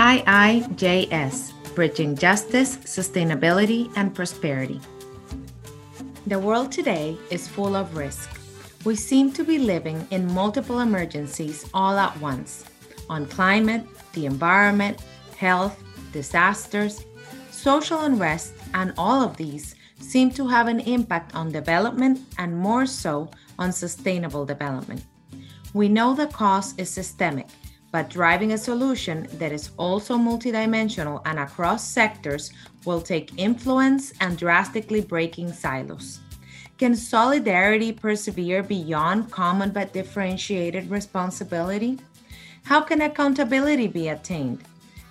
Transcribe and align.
IIJS, 0.00 1.52
Bridging 1.74 2.16
Justice, 2.16 2.78
Sustainability, 2.78 3.92
and 3.96 4.14
Prosperity. 4.14 4.80
The 6.26 6.38
world 6.38 6.72
today 6.72 7.18
is 7.30 7.46
full 7.46 7.76
of 7.76 7.94
risk. 7.94 8.30
We 8.86 8.96
seem 8.96 9.30
to 9.32 9.44
be 9.44 9.58
living 9.58 10.08
in 10.10 10.32
multiple 10.32 10.80
emergencies 10.80 11.68
all 11.74 11.98
at 11.98 12.18
once 12.18 12.64
on 13.10 13.26
climate, 13.26 13.84
the 14.14 14.24
environment, 14.24 15.02
health, 15.36 15.78
disasters, 16.14 17.04
social 17.50 18.00
unrest, 18.00 18.54
and 18.72 18.94
all 18.96 19.20
of 19.20 19.36
these 19.36 19.74
seem 19.98 20.30
to 20.30 20.48
have 20.48 20.66
an 20.66 20.80
impact 20.80 21.34
on 21.34 21.52
development 21.52 22.20
and 22.38 22.56
more 22.56 22.86
so 22.86 23.30
on 23.58 23.70
sustainable 23.70 24.46
development. 24.46 25.04
We 25.74 25.90
know 25.90 26.14
the 26.14 26.28
cause 26.28 26.74
is 26.78 26.88
systemic, 26.88 27.48
but 27.92 28.08
driving 28.08 28.52
a 28.52 28.58
solution 28.58 29.26
that 29.34 29.52
is 29.52 29.70
also 29.76 30.16
multidimensional 30.16 31.20
and 31.24 31.38
across 31.38 31.86
sectors 31.86 32.52
will 32.84 33.00
take 33.00 33.38
influence 33.38 34.12
and 34.20 34.38
drastically 34.38 35.00
breaking 35.00 35.52
silos. 35.52 36.20
Can 36.78 36.94
solidarity 36.94 37.92
persevere 37.92 38.62
beyond 38.62 39.30
common 39.30 39.70
but 39.70 39.92
differentiated 39.92 40.90
responsibility? 40.90 41.98
How 42.64 42.80
can 42.80 43.02
accountability 43.02 43.86
be 43.86 44.08
attained? 44.08 44.62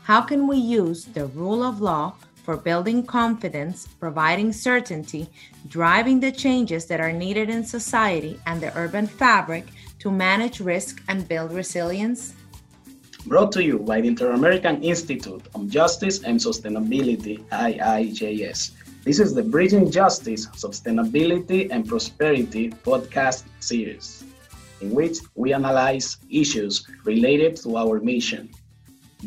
How 0.04 0.21
can 0.21 0.48
we 0.48 0.57
use 0.57 1.05
the 1.05 1.27
rule 1.27 1.63
of 1.63 1.82
law 1.82 2.16
for 2.43 2.57
building 2.57 3.05
confidence, 3.05 3.88
providing 3.99 4.52
certainty, 4.52 5.30
driving 5.68 6.20
the 6.20 6.32
changes 6.32 6.85
that 6.88 6.99
are 6.99 7.12
needed 7.12 7.49
in 7.49 7.63
society 7.63 8.40
and 8.48 8.59
the 8.59 8.76
urban 8.76 9.05
fabric 9.05 9.68
to 9.99 10.09
manage 10.09 10.59
risk 10.59 11.04
and 11.07 11.27
build 11.27 11.52
resilience? 11.52 12.34
Brought 13.26 13.52
to 13.54 13.64
you 13.64 13.80
by 13.80 14.02
the 14.02 14.08
Inter-American 14.08 14.82
Institute 14.82 15.48
on 15.54 15.70
Justice 15.70 16.24
and 16.24 16.40
Sustainability, 16.40 17.43
IIJS. 17.49 18.71
This 19.04 19.20
is 19.20 19.34
the 19.34 19.43
Bridging 19.43 19.91
Justice, 19.91 20.48
Sustainability 20.48 21.68
and 21.71 21.88
Prosperity 21.88 22.70
podcast 22.70 23.43
series, 23.60 24.24
in 24.82 24.91
which 24.91 25.20
we 25.35 25.54
analyze 25.54 26.18
issues 26.30 26.88
related 27.04 27.55
to 27.58 27.77
our 27.77 27.99
mission 27.99 28.49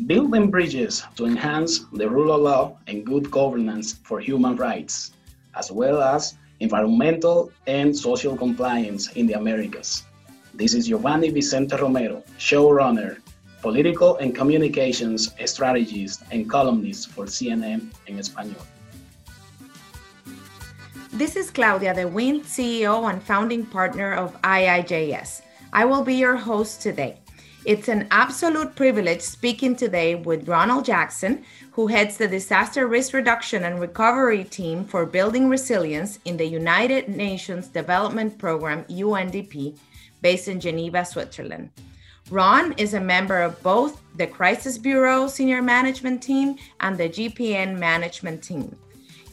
building 0.07 0.49
bridges 0.49 1.03
to 1.15 1.25
enhance 1.25 1.85
the 1.93 2.09
rule 2.09 2.33
of 2.33 2.41
law 2.41 2.77
and 2.87 3.05
good 3.05 3.29
governance 3.29 3.93
for 3.93 4.19
human 4.19 4.55
rights, 4.55 5.11
as 5.55 5.71
well 5.71 6.01
as 6.01 6.35
environmental 6.59 7.51
and 7.67 7.95
social 7.95 8.35
compliance 8.35 9.11
in 9.11 9.27
the 9.27 9.33
Americas. 9.33 10.03
This 10.55 10.73
is 10.73 10.87
Giovanni 10.87 11.29
Vicente 11.29 11.77
Romero, 11.77 12.23
showrunner, 12.39 13.17
political 13.63 14.17
and 14.17 14.35
communications 14.35 15.33
strategist, 15.45 16.21
and 16.31 16.49
columnist 16.49 17.09
for 17.09 17.25
CNN 17.25 17.81
in 18.07 18.19
Espanol. 18.19 18.61
This 21.13 21.37
is 21.37 21.49
Claudia, 21.49 21.93
de 21.93 22.05
Windt 22.05 22.43
CEO 22.43 23.09
and 23.09 23.23
founding 23.23 23.65
partner 23.65 24.13
of 24.13 24.39
IIJS. 24.41 25.41
I 25.71 25.85
will 25.85 26.03
be 26.03 26.15
your 26.15 26.35
host 26.35 26.81
today. 26.81 27.19
It's 27.65 27.87
an 27.87 28.07
absolute 28.11 28.75
privilege 28.75 29.21
speaking 29.21 29.77
today 29.77 30.15
with 30.15 30.49
Ronald 30.49 30.83
Jackson, 30.83 31.45
who 31.71 31.87
heads 31.87 32.17
the 32.17 32.27
Disaster 32.27 32.87
Risk 32.87 33.13
Reduction 33.13 33.63
and 33.63 33.79
Recovery 33.79 34.43
Team 34.43 34.83
for 34.83 35.05
Building 35.05 35.47
Resilience 35.47 36.19
in 36.25 36.35
the 36.35 36.45
United 36.45 37.07
Nations 37.07 37.67
Development 37.67 38.37
Program, 38.37 38.83
UNDP, 38.89 39.77
based 40.21 40.49
in 40.49 40.59
Geneva, 40.59 41.05
Switzerland. 41.05 41.69
Ron 42.29 42.73
is 42.73 42.93
a 42.93 42.99
member 42.99 43.41
of 43.41 43.61
both 43.61 44.01
the 44.15 44.27
Crisis 44.27 44.77
Bureau 44.77 45.27
Senior 45.27 45.61
Management 45.61 46.23
Team 46.23 46.55
and 46.79 46.97
the 46.97 47.09
GPN 47.09 47.77
Management 47.77 48.41
Team. 48.41 48.75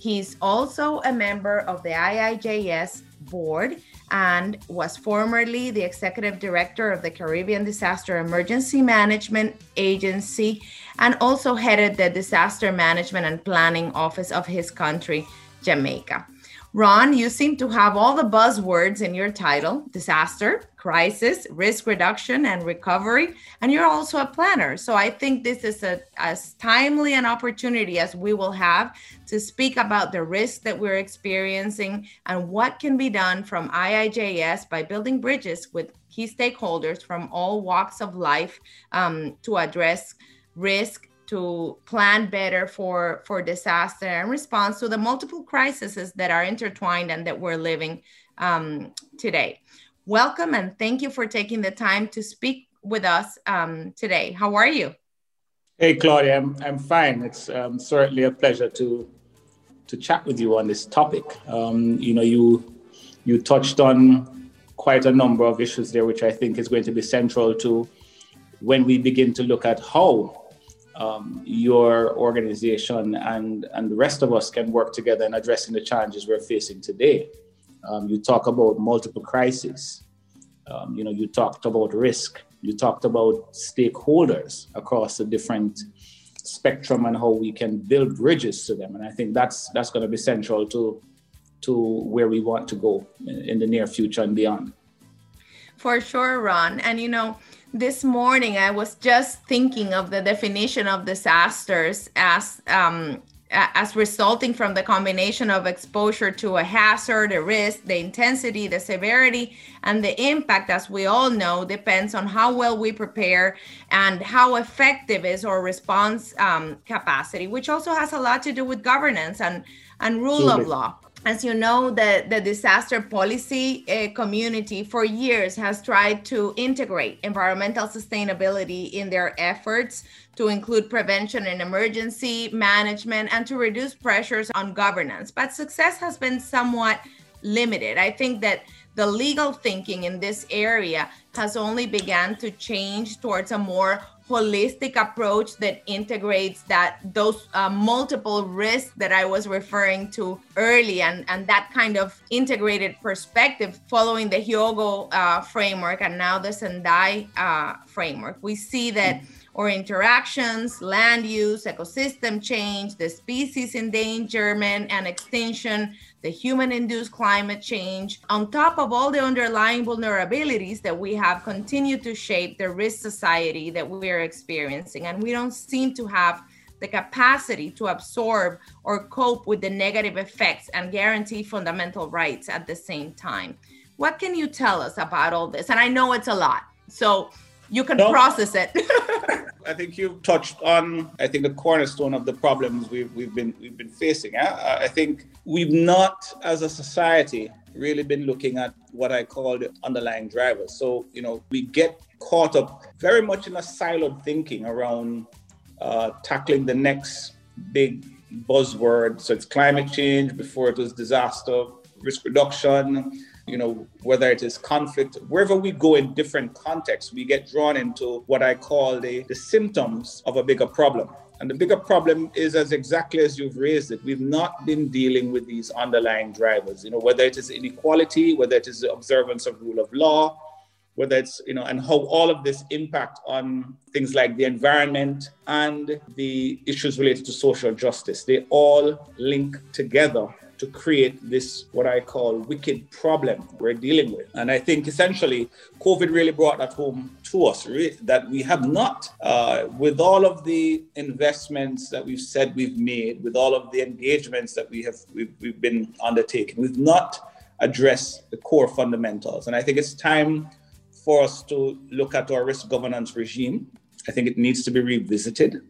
He's 0.00 0.36
also 0.42 1.00
a 1.04 1.12
member 1.12 1.60
of 1.60 1.82
the 1.82 1.90
IIJS 1.90 3.02
board 3.20 3.80
and 4.10 4.58
was 4.68 4.96
formerly 4.96 5.70
the 5.70 5.82
executive 5.82 6.38
director 6.38 6.90
of 6.90 7.02
the 7.02 7.10
Caribbean 7.10 7.64
Disaster 7.64 8.18
Emergency 8.18 8.82
Management 8.82 9.54
Agency 9.76 10.62
and 10.98 11.16
also 11.20 11.54
headed 11.54 11.96
the 11.96 12.10
Disaster 12.10 12.72
Management 12.72 13.26
and 13.26 13.44
Planning 13.44 13.92
Office 13.92 14.32
of 14.32 14.46
his 14.46 14.70
country, 14.70 15.26
Jamaica. 15.62 16.26
Ron, 16.72 17.12
you 17.12 17.30
seem 17.30 17.56
to 17.56 17.68
have 17.68 17.96
all 17.96 18.14
the 18.14 18.22
buzzwords 18.22 19.02
in 19.02 19.12
your 19.12 19.32
title 19.32 19.84
disaster, 19.90 20.62
crisis, 20.76 21.48
risk 21.50 21.84
reduction, 21.88 22.46
and 22.46 22.62
recovery. 22.62 23.34
And 23.60 23.72
you're 23.72 23.88
also 23.88 24.18
a 24.18 24.26
planner. 24.26 24.76
So 24.76 24.94
I 24.94 25.10
think 25.10 25.42
this 25.42 25.64
is 25.64 25.82
a, 25.82 26.00
as 26.16 26.54
timely 26.54 27.14
an 27.14 27.26
opportunity 27.26 27.98
as 27.98 28.14
we 28.14 28.34
will 28.34 28.52
have 28.52 28.96
to 29.26 29.40
speak 29.40 29.78
about 29.78 30.12
the 30.12 30.22
risk 30.22 30.62
that 30.62 30.78
we're 30.78 30.98
experiencing 30.98 32.06
and 32.26 32.48
what 32.48 32.78
can 32.78 32.96
be 32.96 33.10
done 33.10 33.42
from 33.42 33.68
IIJS 33.70 34.68
by 34.70 34.84
building 34.84 35.20
bridges 35.20 35.72
with 35.72 35.92
key 36.08 36.28
stakeholders 36.28 37.02
from 37.02 37.28
all 37.32 37.62
walks 37.62 38.00
of 38.00 38.14
life 38.14 38.60
um, 38.92 39.36
to 39.42 39.58
address 39.58 40.14
risk 40.54 41.09
to 41.30 41.76
plan 41.86 42.28
better 42.28 42.66
for 42.66 43.22
for 43.24 43.40
disaster 43.40 44.06
and 44.06 44.28
response 44.28 44.80
to 44.80 44.88
the 44.88 44.98
multiple 44.98 45.44
crises 45.44 45.94
that 46.16 46.30
are 46.30 46.42
intertwined 46.42 47.10
and 47.12 47.24
that 47.26 47.38
we're 47.38 47.56
living 47.56 48.02
um, 48.38 48.92
today. 49.16 49.60
Welcome 50.06 50.54
and 50.54 50.76
thank 50.76 51.02
you 51.02 51.08
for 51.08 51.26
taking 51.26 51.60
the 51.60 51.70
time 51.70 52.08
to 52.08 52.20
speak 52.20 52.66
with 52.82 53.04
us 53.04 53.38
um, 53.46 53.92
today. 53.92 54.32
How 54.32 54.56
are 54.56 54.66
you? 54.66 54.94
Hey, 55.78 55.94
Claudia, 55.94 56.36
I'm, 56.36 56.56
I'm 56.66 56.78
fine. 56.78 57.22
It's 57.22 57.48
um, 57.48 57.78
certainly 57.78 58.24
a 58.24 58.32
pleasure 58.32 58.68
to 58.68 59.08
to 59.86 59.96
chat 59.96 60.26
with 60.26 60.40
you 60.40 60.58
on 60.58 60.66
this 60.66 60.84
topic. 60.84 61.24
Um, 61.46 61.96
you 62.00 62.12
know, 62.12 62.22
you 62.22 62.74
you 63.24 63.40
touched 63.40 63.78
on 63.78 64.50
quite 64.76 65.06
a 65.06 65.12
number 65.12 65.44
of 65.44 65.60
issues 65.60 65.92
there, 65.92 66.04
which 66.04 66.24
I 66.24 66.32
think 66.32 66.58
is 66.58 66.66
going 66.66 66.82
to 66.84 66.92
be 66.92 67.02
central 67.02 67.54
to 67.54 67.88
when 68.60 68.84
we 68.84 68.98
begin 68.98 69.32
to 69.34 69.44
look 69.44 69.64
at 69.64 69.78
how 69.78 70.39
um, 71.00 71.42
your 71.46 72.16
organization 72.18 73.14
and, 73.16 73.66
and 73.72 73.90
the 73.90 73.94
rest 73.96 74.22
of 74.22 74.34
us 74.34 74.50
can 74.50 74.70
work 74.70 74.92
together 74.92 75.24
in 75.24 75.32
addressing 75.32 75.72
the 75.72 75.80
challenges 75.80 76.28
we're 76.28 76.40
facing 76.40 76.80
today. 76.80 77.30
Um, 77.88 78.06
you 78.06 78.20
talk 78.20 78.46
about 78.46 78.78
multiple 78.78 79.22
crises. 79.22 80.04
Um, 80.66 80.94
you 80.94 81.02
know, 81.02 81.10
you 81.10 81.26
talked 81.26 81.64
about 81.64 81.94
risk. 81.94 82.42
You 82.60 82.76
talked 82.76 83.06
about 83.06 83.54
stakeholders 83.54 84.66
across 84.74 85.16
the 85.16 85.24
different 85.24 85.80
spectrum 86.44 87.06
and 87.06 87.16
how 87.16 87.30
we 87.30 87.50
can 87.50 87.78
build 87.78 88.18
bridges 88.18 88.66
to 88.66 88.74
them. 88.74 88.94
And 88.94 89.02
I 89.02 89.10
think 89.10 89.32
that's 89.32 89.70
that's 89.70 89.90
going 89.90 90.02
to 90.02 90.08
be 90.08 90.18
central 90.18 90.66
to 90.66 91.02
to 91.62 91.72
where 92.14 92.28
we 92.28 92.40
want 92.40 92.68
to 92.68 92.76
go 92.76 93.06
in, 93.26 93.48
in 93.48 93.58
the 93.58 93.66
near 93.66 93.86
future 93.86 94.22
and 94.22 94.36
beyond. 94.36 94.72
For 95.76 95.98
sure, 96.00 96.40
Ron. 96.40 96.80
And 96.80 97.00
you 97.00 97.08
know, 97.08 97.38
this 97.72 98.02
morning 98.02 98.56
I 98.56 98.70
was 98.70 98.94
just 98.96 99.44
thinking 99.44 99.94
of 99.94 100.10
the 100.10 100.20
definition 100.20 100.88
of 100.88 101.04
disasters 101.04 102.10
as 102.16 102.60
um, 102.66 103.22
as 103.52 103.96
resulting 103.96 104.54
from 104.54 104.74
the 104.74 104.82
combination 104.82 105.50
of 105.50 105.66
exposure 105.66 106.30
to 106.30 106.58
a 106.58 106.62
hazard, 106.62 107.32
a 107.32 107.42
risk, 107.42 107.84
the 107.84 107.98
intensity, 107.98 108.68
the 108.68 108.78
severity, 108.78 109.56
and 109.82 110.04
the 110.04 110.20
impact, 110.22 110.70
as 110.70 110.88
we 110.88 111.06
all 111.06 111.30
know, 111.30 111.64
depends 111.64 112.14
on 112.14 112.28
how 112.28 112.54
well 112.54 112.78
we 112.78 112.92
prepare 112.92 113.56
and 113.90 114.22
how 114.22 114.54
effective 114.54 115.24
is 115.24 115.44
our 115.44 115.62
response 115.62 116.32
um, 116.38 116.76
capacity, 116.86 117.48
which 117.48 117.68
also 117.68 117.92
has 117.92 118.12
a 118.12 118.20
lot 118.20 118.40
to 118.44 118.52
do 118.52 118.64
with 118.64 118.84
governance 118.84 119.40
and, 119.40 119.64
and 119.98 120.22
rule 120.22 120.48
of 120.48 120.68
law 120.68 120.96
as 121.26 121.44
you 121.44 121.52
know, 121.52 121.90
the, 121.90 122.24
the 122.28 122.40
disaster 122.40 123.00
policy 123.02 123.84
uh, 123.88 124.12
community 124.14 124.82
for 124.82 125.04
years 125.04 125.54
has 125.56 125.82
tried 125.82 126.24
to 126.24 126.54
integrate 126.56 127.18
environmental 127.22 127.86
sustainability 127.86 128.90
in 128.92 129.10
their 129.10 129.38
efforts 129.38 130.04
to 130.36 130.48
include 130.48 130.88
prevention 130.88 131.46
and 131.46 131.60
emergency 131.60 132.48
management 132.52 133.32
and 133.34 133.46
to 133.46 133.56
reduce 133.56 133.94
pressures 133.94 134.50
on 134.54 134.72
governance. 134.72 135.30
But 135.30 135.52
success 135.52 135.98
has 135.98 136.16
been 136.16 136.40
somewhat 136.40 137.00
limited. 137.42 137.98
I 137.98 138.10
think 138.10 138.40
that 138.40 138.62
the 138.94 139.06
legal 139.06 139.52
thinking 139.52 140.04
in 140.04 140.20
this 140.20 140.46
area 140.50 141.10
has 141.34 141.56
only 141.56 141.86
begun 141.86 142.36
to 142.36 142.50
change 142.50 143.20
towards 143.20 143.52
a 143.52 143.58
more 143.58 144.02
holistic 144.30 144.94
approach 144.94 145.56
that 145.56 145.82
integrates 145.86 146.62
that 146.62 147.00
those 147.12 147.48
uh, 147.52 147.68
multiple 147.68 148.44
risks 148.44 148.92
that 148.96 149.12
I 149.12 149.24
was 149.24 149.48
referring 149.48 150.10
to 150.12 150.40
early 150.56 151.02
and, 151.02 151.24
and 151.28 151.46
that 151.48 151.70
kind 151.74 151.98
of 151.98 152.18
integrated 152.30 152.94
perspective 153.02 153.80
following 153.88 154.30
the 154.30 154.36
Hyogo 154.36 155.12
uh, 155.12 155.40
framework 155.40 156.00
and 156.00 156.16
now 156.16 156.38
the 156.38 156.52
Sendai 156.52 157.26
uh, 157.36 157.74
framework. 157.86 158.38
We 158.40 158.54
see 158.54 158.92
that 158.92 159.22
or 159.54 159.68
interactions, 159.68 160.80
land 160.80 161.26
use, 161.26 161.64
ecosystem 161.64 162.42
change, 162.42 162.96
the 162.96 163.08
species 163.08 163.74
endangerment 163.74 164.90
and 164.90 165.06
extinction, 165.06 165.94
the 166.22 166.30
human 166.30 166.70
induced 166.70 167.10
climate 167.10 167.60
change, 167.60 168.20
on 168.28 168.50
top 168.50 168.78
of 168.78 168.92
all 168.92 169.10
the 169.10 169.20
underlying 169.20 169.84
vulnerabilities 169.84 170.80
that 170.82 170.96
we 170.96 171.14
have 171.14 171.42
continued 171.42 172.02
to 172.02 172.14
shape 172.14 172.58
the 172.58 172.70
risk 172.70 173.00
society 173.00 173.70
that 173.70 173.88
we 173.88 174.10
are 174.10 174.20
experiencing. 174.20 175.06
And 175.06 175.22
we 175.22 175.32
don't 175.32 175.52
seem 175.52 175.94
to 175.94 176.06
have 176.06 176.42
the 176.80 176.88
capacity 176.88 177.70
to 177.70 177.88
absorb 177.88 178.58
or 178.84 179.06
cope 179.08 179.46
with 179.46 179.60
the 179.60 179.70
negative 179.70 180.16
effects 180.16 180.68
and 180.70 180.90
guarantee 180.90 181.42
fundamental 181.42 182.08
rights 182.08 182.48
at 182.48 182.66
the 182.66 182.74
same 182.74 183.12
time. 183.14 183.56
What 183.96 184.18
can 184.18 184.34
you 184.34 184.46
tell 184.46 184.80
us 184.80 184.96
about 184.96 185.34
all 185.34 185.48
this? 185.48 185.68
And 185.68 185.78
I 185.78 185.88
know 185.88 186.14
it's 186.14 186.28
a 186.28 186.34
lot, 186.34 186.62
so 186.88 187.30
you 187.70 187.84
can 187.84 187.96
no. 187.96 188.10
process 188.10 188.54
it. 188.54 188.70
I 189.66 189.74
think 189.74 189.96
you've 189.96 190.22
touched 190.22 190.60
on, 190.62 191.10
I 191.20 191.28
think, 191.28 191.44
the 191.44 191.54
cornerstone 191.54 192.14
of 192.14 192.26
the 192.26 192.32
problems 192.32 192.90
we've, 192.90 193.14
we've 193.14 193.34
been 193.34 193.54
we've 193.60 193.76
been 193.76 193.88
facing. 193.88 194.36
I, 194.36 194.78
I 194.82 194.88
think 194.88 195.26
we've 195.44 195.70
not, 195.72 196.24
as 196.42 196.62
a 196.62 196.68
society, 196.68 197.50
really 197.74 198.02
been 198.02 198.26
looking 198.26 198.58
at 198.58 198.74
what 198.92 199.12
I 199.12 199.24
call 199.24 199.58
the 199.58 199.72
underlying 199.84 200.28
drivers. 200.28 200.74
So, 200.74 201.06
you 201.12 201.22
know, 201.22 201.42
we 201.50 201.62
get 201.62 202.00
caught 202.18 202.56
up 202.56 202.82
very 202.98 203.22
much 203.22 203.46
in 203.46 203.56
a 203.56 203.60
siloed 203.60 204.24
thinking 204.24 204.66
around 204.66 205.26
uh, 205.80 206.10
tackling 206.24 206.66
the 206.66 206.74
next 206.74 207.34
big 207.72 208.04
buzzword. 208.48 209.20
So 209.20 209.34
it's 209.34 209.44
climate 209.44 209.92
change, 209.92 210.36
before 210.36 210.68
it 210.68 210.78
was 210.78 210.92
disaster, 210.92 211.64
risk 212.00 212.24
reduction, 212.24 213.12
you 213.50 213.58
know, 213.58 213.86
whether 214.02 214.30
it 214.30 214.42
is 214.42 214.56
conflict, 214.56 215.16
wherever 215.28 215.56
we 215.56 215.72
go 215.72 215.96
in 215.96 216.14
different 216.14 216.54
contexts, 216.54 217.12
we 217.12 217.24
get 217.24 217.50
drawn 217.50 217.76
into 217.76 218.22
what 218.26 218.42
I 218.42 218.54
call 218.54 219.00
the, 219.00 219.24
the 219.24 219.34
symptoms 219.34 220.22
of 220.26 220.36
a 220.36 220.42
bigger 220.42 220.66
problem. 220.66 221.08
And 221.40 221.48
the 221.48 221.54
bigger 221.54 221.76
problem 221.76 222.30
is 222.34 222.54
as 222.54 222.72
exactly 222.72 223.20
as 223.20 223.38
you've 223.38 223.56
raised 223.56 223.90
it, 223.92 224.04
we've 224.04 224.20
not 224.20 224.66
been 224.66 224.88
dealing 224.88 225.32
with 225.32 225.46
these 225.46 225.70
underlying 225.70 226.32
drivers, 226.32 226.84
you 226.84 226.90
know, 226.90 226.98
whether 226.98 227.24
it 227.24 227.38
is 227.38 227.48
inequality, 227.48 228.34
whether 228.34 228.56
it 228.56 228.68
is 228.68 228.80
the 228.80 228.92
observance 228.92 229.46
of 229.46 229.60
rule 229.62 229.80
of 229.80 229.90
law, 229.92 230.38
whether 230.96 231.16
it's, 231.16 231.40
you 231.46 231.54
know, 231.54 231.64
and 231.64 231.80
how 231.80 231.96
all 231.96 232.28
of 232.28 232.44
this 232.44 232.62
impact 232.68 233.20
on 233.26 233.74
things 233.90 234.14
like 234.14 234.36
the 234.36 234.44
environment 234.44 235.30
and 235.46 235.98
the 236.16 236.60
issues 236.66 236.98
related 236.98 237.24
to 237.24 237.32
social 237.32 237.72
justice. 237.72 238.24
They 238.24 238.44
all 238.50 239.10
link 239.18 239.56
together 239.72 240.28
to 240.60 240.66
create 240.66 241.18
this, 241.22 241.64
what 241.72 241.86
I 241.86 242.00
call 242.00 242.36
wicked 242.36 242.90
problem 242.90 243.48
we're 243.58 243.72
dealing 243.72 244.12
with. 244.12 244.28
And 244.34 244.50
I 244.50 244.58
think 244.58 244.86
essentially 244.86 245.48
COVID 245.80 246.12
really 246.12 246.32
brought 246.32 246.58
that 246.58 246.74
home 246.74 247.16
to 247.30 247.46
us 247.46 247.64
that 248.02 248.28
we 248.28 248.42
have 248.42 248.68
not, 248.68 249.10
uh, 249.22 249.68
with 249.78 250.00
all 250.00 250.26
of 250.26 250.44
the 250.44 250.84
investments 250.96 251.88
that 251.88 252.04
we've 252.04 252.20
said 252.20 252.54
we've 252.54 252.76
made, 252.76 253.24
with 253.24 253.36
all 253.36 253.54
of 253.54 253.72
the 253.72 253.80
engagements 253.80 254.52
that 254.52 254.68
we 254.68 254.82
have 254.82 254.96
we've, 255.14 255.32
we've 255.40 255.62
been 255.62 255.94
undertaking, 256.02 256.56
we've 256.60 256.76
not 256.76 257.32
addressed 257.60 258.30
the 258.30 258.36
core 258.36 258.68
fundamentals. 258.68 259.46
And 259.46 259.56
I 259.56 259.62
think 259.62 259.78
it's 259.78 259.94
time 259.94 260.50
for 261.04 261.22
us 261.22 261.42
to 261.44 261.78
look 261.90 262.14
at 262.14 262.30
our 262.30 262.44
risk 262.44 262.68
governance 262.68 263.16
regime. 263.16 263.66
I 264.08 264.12
think 264.12 264.28
it 264.28 264.36
needs 264.36 264.62
to 264.64 264.70
be 264.70 264.80
revisited. 264.80 265.62